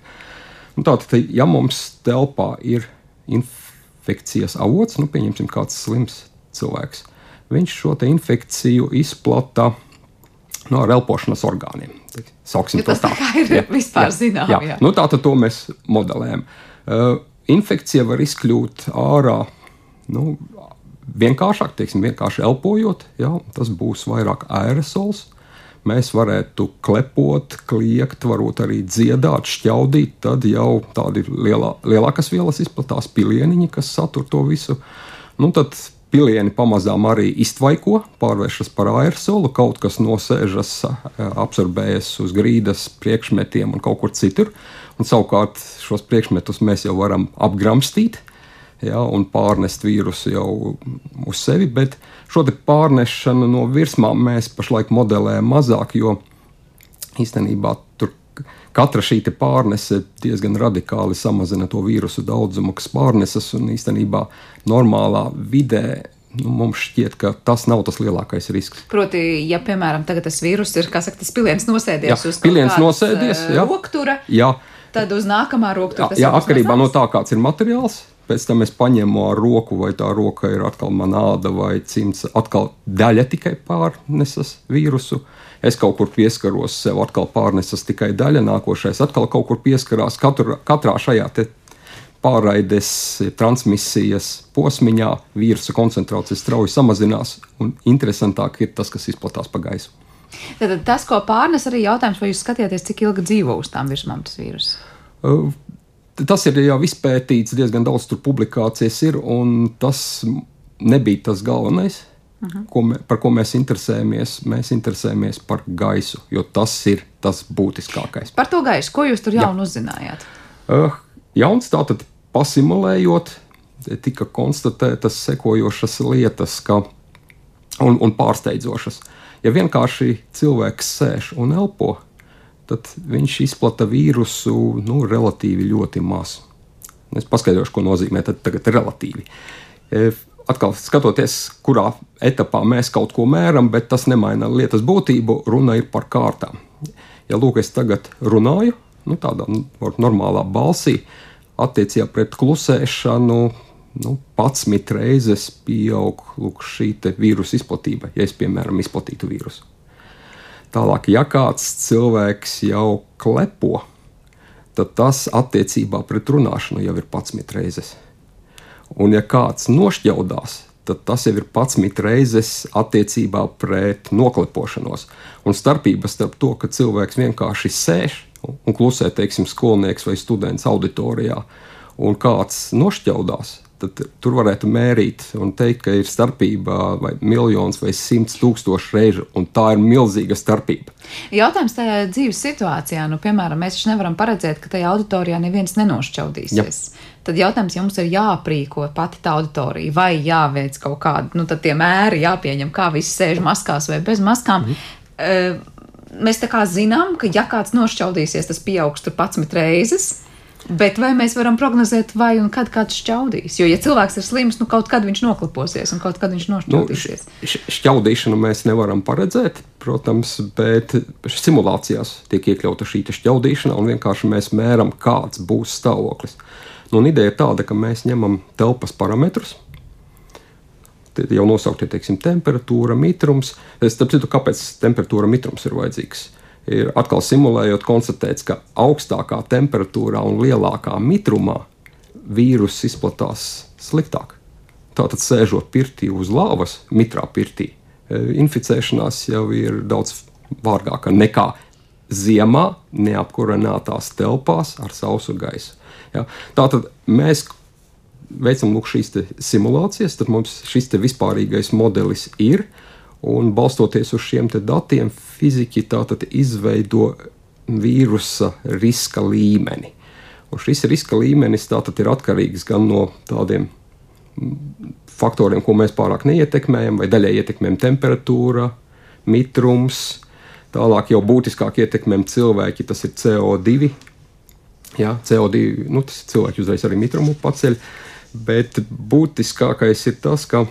Nu, 0.78 0.86
tātad, 0.86 1.18
ja 1.34 1.48
mums 1.50 1.82
telpā 2.06 2.56
ir 2.66 2.86
infekcijas 3.28 4.58
avots, 4.62 5.00
nu, 5.02 5.10
pieņemsim, 5.12 5.50
kāds 5.50 5.78
slims 5.86 6.24
cilvēks, 6.58 7.04
viņš 7.54 7.76
šo 7.82 7.96
infekciju 8.08 8.92
izplata 8.98 9.72
no 10.72 10.84
ar 10.84 10.94
elpošanas 10.98 11.46
orgāniem. 11.48 11.94
Sauksim 12.48 12.82
ja 12.82 12.88
tas 12.90 13.02
tā. 13.04 13.12
tā 13.16 13.32
ir 13.42 13.52
jā, 13.60 13.64
vispār 13.78 14.12
zinām. 14.16 14.50
Jā. 14.52 14.60
Jā. 14.74 14.78
Nu, 14.84 14.92
tā 14.96 15.06
tad 15.12 15.24
to 15.24 15.34
mēs 15.38 15.68
modelējam. 15.92 16.46
Uh, 16.88 17.20
infekcija 17.52 18.06
var 18.08 18.24
izkļūt 18.24 18.90
ārā 18.96 19.42
nu, 20.14 20.38
vienkāršāk, 21.16 21.76
teiksim, 21.78 22.04
vienkārši 22.06 22.44
elpojot, 22.48 23.08
jā, 23.22 23.32
tas 23.56 23.72
būs 23.72 24.08
vairāk 24.10 24.48
aerosols. 24.50 25.28
Mēs 25.88 26.10
varētu 26.12 26.66
klepot, 26.84 27.54
kliegt, 27.70 28.26
varbūt 28.28 28.60
arī 28.66 28.82
dziedāt, 28.84 29.48
šķaudīt. 29.48 30.18
Tad 30.26 30.44
jau 30.50 30.82
tādi 30.98 31.24
lielā, 31.30 31.78
lielākas 31.88 32.28
vielas 32.34 32.60
izplatās 32.60 33.08
pilieniņi, 33.08 33.70
kas 33.72 33.94
satur 33.96 34.26
to 34.28 34.42
visu. 34.50 34.76
Nu, 35.40 35.54
tad 35.56 35.78
pilieni 36.12 36.52
pamazām 36.56 37.08
arī 37.08 37.30
iztvaiko, 37.44 38.02
pārvēršas 38.20 38.72
par 38.76 38.92
aerosolu, 38.98 39.52
kaut 39.56 39.80
kas 39.84 40.02
nosēžas, 40.04 40.74
absorbējas 41.30 42.12
uz 42.26 42.36
grīdas 42.36 42.88
priekšmetiem 43.00 43.78
un 43.78 43.84
kaut 43.84 44.02
kur 44.04 44.12
citur. 44.18 44.52
Un 44.98 45.08
savukārt 45.08 45.62
šos 45.84 46.04
priekšmetus 46.10 46.60
mēs 46.66 46.88
jau 46.88 46.98
varam 47.00 47.30
apgramstīt 47.38 48.20
ja, 48.82 49.02
un 49.02 49.26
pārnest 49.32 49.86
vīrusu 49.86 50.34
jau 50.34 50.50
uz 51.26 51.42
sevi. 51.42 51.68
Bet 51.68 51.98
šo 52.32 52.46
pārnešanu 52.46 53.50
no 53.52 53.66
virsmām 53.72 54.28
mēs 54.30 54.50
pašlaik 54.54 54.92
modelējam 54.94 55.48
mazāk, 55.54 55.96
jo 56.00 56.18
īstenībā 57.18 57.76
tur 57.98 58.14
katra 58.78 59.02
šī 59.02 59.24
pārnese 59.34 60.04
diezgan 60.22 60.58
radikāli 60.60 61.18
samazina 61.18 61.68
to 61.70 61.82
vīrusu 61.86 62.22
daudzumu, 62.26 62.76
kas 62.78 62.92
pārnesas 62.94 63.54
un 63.58 63.72
īstenībā 63.74 64.28
normālā 64.70 65.28
vidē 65.34 66.04
nu, 66.38 66.52
mums 66.60 66.82
šķiet, 66.90 67.16
ka 67.18 67.34
tas 67.48 67.66
nav 67.72 67.84
tas 67.88 68.00
lielākais 68.02 68.52
risks. 68.54 68.84
Proti, 68.92 69.20
ja 69.50 69.60
piemēram 69.64 70.06
tas 70.08 70.42
vīrus 70.44 70.76
ir, 70.78 70.92
kā 70.94 71.02
saka, 71.02 71.22
tas 71.24 71.34
piliens 71.34 71.66
nosēdies 71.70 72.14
jā, 72.14 72.20
uz 72.30 72.42
piliens 72.44 72.78
nosēdies, 72.82 73.48
jā, 73.56 73.66
roktura, 73.66 74.20
jā. 74.30 74.52
tad 74.94 75.16
uz 75.16 75.26
nākamā 75.30 75.74
roktura 75.78 76.12
jā, 76.14 76.28
jā, 76.28 76.36
atkarībā 76.38 76.78
no 76.78 76.92
tā, 76.94 77.08
kāds 77.12 77.34
ir 77.34 77.42
materiāls. 77.42 78.04
Pēc 78.28 78.44
tam 78.50 78.64
es 78.66 78.74
paņemu 78.76 79.22
ar 79.30 79.40
roku, 79.40 79.78
vai 79.80 79.94
tā 79.96 80.10
roka 80.16 80.50
ir 80.52 80.66
atkal 80.68 80.92
mana 80.92 81.22
āda 81.34 81.52
vai 81.56 81.78
cimds. 81.88 82.26
Atkal 82.36 82.74
daļa 82.86 83.28
tikai 83.32 83.56
pārnesas 83.68 84.58
vīrusu. 84.72 85.22
Es 85.66 85.80
kaut 85.80 85.96
kur 85.98 86.12
pieskaros 86.14 86.76
sev, 86.84 87.00
atkal 87.02 87.30
pārnesas 87.32 87.86
tikai 87.88 88.12
daļa, 88.18 88.44
nākošais 88.46 89.00
atkal 89.02 89.30
kaut 89.32 89.48
kur 89.48 89.62
pieskarās. 89.64 90.20
Katru, 90.22 90.60
katrā 90.68 90.98
šajā 91.02 91.30
pārraides, 92.24 92.90
transmisijas 93.38 94.30
posmiņā 94.56 95.12
vīrusu 95.38 95.76
koncentrācija 95.78 96.38
strauji 96.40 96.74
samazinās, 96.74 97.38
un 97.62 97.76
interesantāk 97.88 98.60
ir 98.66 98.74
tas, 98.78 98.92
kas 98.94 99.08
izplatās 99.12 99.50
pa 99.52 99.62
gaisu. 99.64 99.94
Tad 100.60 100.74
tas, 100.86 101.06
ko 101.08 101.22
pārnes, 101.28 101.70
arī 101.70 101.86
jautājums, 101.86 102.20
vai 102.22 102.32
jūs 102.34 102.44
skatījāties, 102.44 102.86
cik 102.90 103.06
ilgi 103.06 103.24
dzīvo 103.30 103.56
uz 103.62 103.72
tām 103.72 103.88
virsmām 103.92 104.26
tas 104.28 104.36
vīrus? 104.40 104.74
Uh, 105.26 105.48
Tas 106.26 106.46
ir 106.50 106.58
jau 106.64 106.78
izpētīts, 106.82 107.54
diezgan 107.58 107.84
daudz 107.86 108.08
tur 108.10 108.18
publikācijas 108.26 109.02
ir, 109.06 109.18
un 109.22 109.74
tas 109.80 110.00
nebija 110.82 111.28
tas 111.30 111.44
galvenais. 111.46 112.04
Uh 112.38 112.50
-huh. 112.50 112.66
ko 112.70 112.82
mē, 112.82 112.98
par 113.08 113.18
ko 113.18 113.30
mēs 113.30 113.56
interesējamies? 113.58 114.46
Mēs 114.46 114.72
interesējamies 114.72 115.40
par 115.48 115.64
gaisu, 115.68 116.20
jo 116.30 116.44
tas 116.44 116.88
ir 116.88 117.04
tas 117.22 117.44
būtiskākais. 117.54 118.32
Par 118.36 118.46
to 118.46 118.62
gaisu, 118.62 118.92
ko 118.92 119.04
jūs 119.04 119.24
tur 119.24 119.34
jaunu 119.34 119.64
Jā. 119.64 119.66
uzzinājāt? 119.66 120.26
Uh, 120.70 120.94
jauns 121.36 121.70
tātad 121.70 122.04
pasimulējot, 122.32 123.32
tika 124.02 124.26
konstatētas 124.26 125.26
sekojošas 125.26 126.00
lietas, 126.00 126.60
ka, 126.62 126.84
un, 127.80 127.98
un 128.02 128.12
pārsteidzošas. 128.12 129.00
Ja 129.44 129.52
vienkārši 129.52 130.18
cilvēks 130.34 130.98
sēž 131.00 131.34
un 131.38 131.52
elpo, 131.52 131.98
tad 132.68 132.90
viņš 133.08 133.40
izplata 133.48 133.88
vīrusu 133.90 134.56
nu, 134.86 135.02
relatīvi 135.08 135.68
ļoti 135.72 136.04
maz. 136.04 136.40
Es 137.16 137.28
paskaidrošu, 137.28 137.74
ko 137.74 137.84
nozīmē 137.86 138.24
tagad 138.28 138.68
relatīvi. 138.68 139.24
E, 139.92 140.10
atkal 140.52 140.76
skatoties, 140.76 141.38
kurā 141.64 141.94
etapā 142.24 142.64
mēs 142.68 142.92
kaut 142.94 143.16
ko 143.16 143.28
mēram, 143.30 143.72
bet 143.72 143.88
tas 143.92 144.08
nemaina 144.12 144.50
lietas 144.52 144.84
būtību. 144.84 145.42
Runa 145.48 145.78
ir 145.80 145.88
par 145.94 146.10
kārtām. 146.12 146.60
Ja 147.28 147.40
lūk, 147.40 147.62
es 147.64 147.72
tagad 147.76 148.12
runāju 148.24 148.76
nu, 149.08 149.16
tādā 149.20 149.48
nu, 149.50 149.64
normālā 150.02 150.44
balsī, 150.44 151.00
attiecībā 151.58 152.10
pret 152.14 152.36
klusēšanu, 152.38 153.40
nu, 154.04 154.14
11 154.38 154.94
reizes 154.98 155.48
pieaug 155.66 156.22
lūk, 156.38 156.62
šī 156.66 156.92
vīrusu 157.18 157.58
izplatība, 157.58 158.12
ja 158.16 158.28
es, 158.28 158.36
piemēram, 158.38 158.84
izplatītu 158.84 159.30
vīrusu. 159.32 159.66
Tālāk, 160.76 161.08
ja 161.14 161.24
kāds 161.24 161.64
cilvēks 161.86 162.60
jau 162.68 163.04
klepo, 163.22 163.82
tad 164.76 164.94
tas 165.00 165.26
attiecībā 165.34 166.04
pret 166.08 166.30
runāšanu 166.30 166.84
jau 166.84 166.96
ir 167.00 167.06
11 167.08 167.56
reizes. 167.56 167.96
Un, 168.96 169.14
ja 169.16 169.24
kāds 169.24 169.70
nošķaudās, 169.72 170.62
tad 170.88 171.04
tas 171.08 171.26
jau 171.28 171.34
ir 171.36 171.46
11 171.46 172.04
reizes 172.04 172.52
attiecībā 172.78 173.46
pret 173.60 174.12
noklepošanos. 174.12 175.08
Un 175.48 175.56
starpība 175.56 176.12
starp 176.12 176.38
to, 176.40 176.54
ka 176.60 176.72
cilvēks 176.72 177.20
vienkārši 177.20 177.72
sēž 177.74 178.20
un 178.48 178.76
klusē, 178.76 179.10
teiksim, 179.12 179.48
skolnieks 179.50 180.06
vai 180.08 180.16
students 180.20 180.68
auditorijā, 180.70 181.42
un 181.98 182.16
kāds 182.20 182.70
nošķaudās, 182.78 183.58
tad 183.82 184.02
tur 184.24 184.38
varētu 184.40 184.70
mērīt 184.72 185.24
un 185.38 185.52
teikt, 185.58 185.84
ka 185.86 185.94
ir 185.96 186.08
starpība 186.10 186.98
vai 187.02 187.14
miljons 187.22 187.80
vai 187.82 187.94
simts 187.96 188.40
tūkstoši 188.42 188.96
reižu, 188.98 189.28
un 189.38 189.46
tā 189.54 189.70
ir 189.76 189.84
milzīga 189.84 190.38
starpība. 190.38 190.96
Jautājums 191.36 191.78
tajā 191.78 192.00
dzīves 192.10 192.42
situācijā, 192.48 193.06
nu, 193.12 193.20
piemēram, 193.24 193.62
mēs 193.62 193.78
taču 193.78 193.92
nevaram 193.92 194.18
paredzēt, 194.20 194.60
ka 194.64 194.72
tajā 194.74 194.90
auditorijā 194.96 195.40
neviens 195.44 195.78
nenošķaudīsies. 195.78 196.82
Ja. 196.88 197.08
Tad 197.28 197.40
jautājums, 197.40 197.76
ja 197.76 197.84
mums 197.84 197.98
ir 198.00 198.12
jāprīko 198.12 198.90
pati 198.96 199.22
tā 199.24 199.38
auditorija, 199.38 199.94
vai 199.96 200.12
jāveic 200.24 200.78
kaut 200.84 201.00
kāda, 201.04 201.34
nu, 201.38 201.48
tad 201.50 201.62
tie 201.66 201.74
mēri 201.78 202.24
jāpieņem, 202.24 202.72
kā 202.76 202.92
visi 202.94 203.12
sēž 203.14 203.44
maskās 203.44 203.90
vai 203.92 204.00
bez 204.06 204.24
maskām. 204.24 204.68
Mm. 204.68 204.94
Uh, 205.18 205.76
mēs 206.24 206.40
tā 206.42 206.50
kā 206.52 206.64
zinām, 206.70 207.18
ka 207.20 207.30
ja 207.34 207.46
kāds 207.50 207.76
nošķaudīsies, 207.76 208.48
tas 208.50 208.64
pieaugs 208.64 209.04
tur 209.06 209.16
11 209.18 209.54
reizes. 209.58 210.08
Bet 210.68 210.98
vai 211.00 211.14
mēs 211.16 211.36
varam 211.38 211.56
prognozēt, 211.60 212.12
vai 212.20 212.34
un 212.42 212.50
kad 212.52 212.68
kāds 212.74 212.98
šķaudīs? 213.00 213.56
Jo, 213.62 213.68
ja 213.70 213.78
cilvēks 213.80 214.18
ir 214.20 214.26
slims, 214.26 214.58
nu 214.60 214.68
kaut 214.68 214.90
kad 214.92 215.06
viņš 215.08 215.22
nokliposies 215.24 215.94
un 215.96 216.02
kaut 216.04 216.20
kad 216.20 216.34
viņš 216.36 216.48
nošķaudīsies. 216.52 217.24
Nu, 217.40 217.52
šķaudīšanu 217.72 218.40
mēs 218.42 218.66
nevaram 218.68 219.04
paredzēt, 219.08 219.62
protams, 219.84 220.36
bet 220.58 220.98
simulācijās 221.32 222.18
tiek 222.32 222.52
iekļauta 222.52 222.88
šī 222.88 223.06
šķaudīšana 223.16 223.78
un 223.80 223.94
vienkārši 223.94 224.32
mēs 224.34 224.52
mēram, 224.58 224.92
kāds 224.92 225.40
būs 225.48 225.78
stāvoklis. 225.80 226.36
Nu, 226.92 227.00
ideja 227.08 227.32
ir 227.32 227.40
tāda, 227.40 227.64
ka 227.68 227.76
mēs 227.76 228.04
ņemam 228.08 228.42
telpas 228.60 228.92
parametrus, 228.96 229.56
jau 231.18 231.48
nosauktie 231.48 231.88
teiksim, 231.92 232.20
temperatūra, 232.22 232.96
mitrums. 233.00 233.56
Es 233.80 233.96
saprotu, 233.96 234.28
kāpēc 234.32 234.60
temperatūra 234.84 235.30
mitrums 235.32 235.66
ir 235.66 235.76
vajadzīgs 235.80 236.28
ir 236.68 236.92
atkal 237.00 237.22
simulējot, 237.24 237.86
konstatēts, 237.88 238.46
ka 238.48 238.60
augstākā 238.80 239.40
temperatūrā 239.50 240.22
un 240.28 240.42
lielākā 240.44 240.98
mitrumā 241.00 241.62
vīruss 242.28 242.86
izplatās 242.88 243.68
sliktāk. 243.82 244.36
Tātad, 244.98 245.22
sēžot 245.22 245.70
pirtī 245.72 246.10
uz 246.10 246.32
lāvas, 246.34 246.82
mitrā 246.90 247.28
pirtī, 247.34 247.72
inficēšanās 248.10 249.28
jau 249.30 249.46
ir 249.56 249.84
daudz 249.88 250.24
vārgāka 250.64 251.12
nekā 251.14 251.52
ziemā 252.10 252.66
neapkurinātās 252.96 254.14
telpās 254.18 254.78
ar 254.84 254.96
sausu 254.96 255.36
gaisu. 255.38 255.76
Ja? 256.16 256.24
Tātad 256.58 256.88
mēs 257.06 257.46
veicam 258.28 258.74
lūk, 258.76 258.88
šīs 258.90 259.14
simulācijas, 259.44 260.18
tad 260.20 260.32
mums 260.32 260.62
šis 260.68 260.90
vispārīgais 260.96 261.74
modelis 261.76 262.28
ir. 262.40 262.68
Un 263.26 263.54
balstoties 263.58 264.14
uz 264.14 264.22
šiem 264.22 264.50
datiem, 264.54 265.10
fiziķi 265.10 265.88
tātad 265.90 266.28
izveido 266.30 267.16
vīrusa 267.68 268.54
riska 268.64 269.24
līmeni. 269.26 269.94
Un 270.52 270.62
šis 270.64 270.86
riska 270.88 271.18
līmenis 271.20 271.68
tātad 271.68 271.98
ir 272.00 272.12
atkarīgs 272.12 272.64
gan 272.68 272.88
no 272.88 273.10
tādiem 273.28 273.68
faktoriem, 275.18 275.64
ko 275.66 275.74
mēs 275.76 275.96
pārāk 275.98 276.28
neietekmējam, 276.30 277.02
vai 277.02 277.10
daļai 277.12 277.34
ietekmējam 277.42 277.80
temperatūra, 277.82 278.70
mitrums, 279.28 280.22
tālāk 280.76 281.12
jau 281.12 281.22
būtiskāk 281.26 281.82
ietekmējam 281.84 282.28
cilvēki, 282.30 282.86
tas 282.88 283.04
ir 283.08 283.16
CO2. 283.18 283.90
Jā, 284.98 285.18
CO2, 285.26 285.64
nu, 285.92 286.04
tas 286.06 286.22
cilvēki 286.32 286.64
uzreiz 286.64 286.86
arī 286.88 287.00
mitrumu 287.02 287.36
paceļ, 287.42 287.76
bet 288.48 288.80
būtiskākais 288.88 290.06
ir 290.12 290.20
tas, 290.24 290.46
ka 290.50 290.64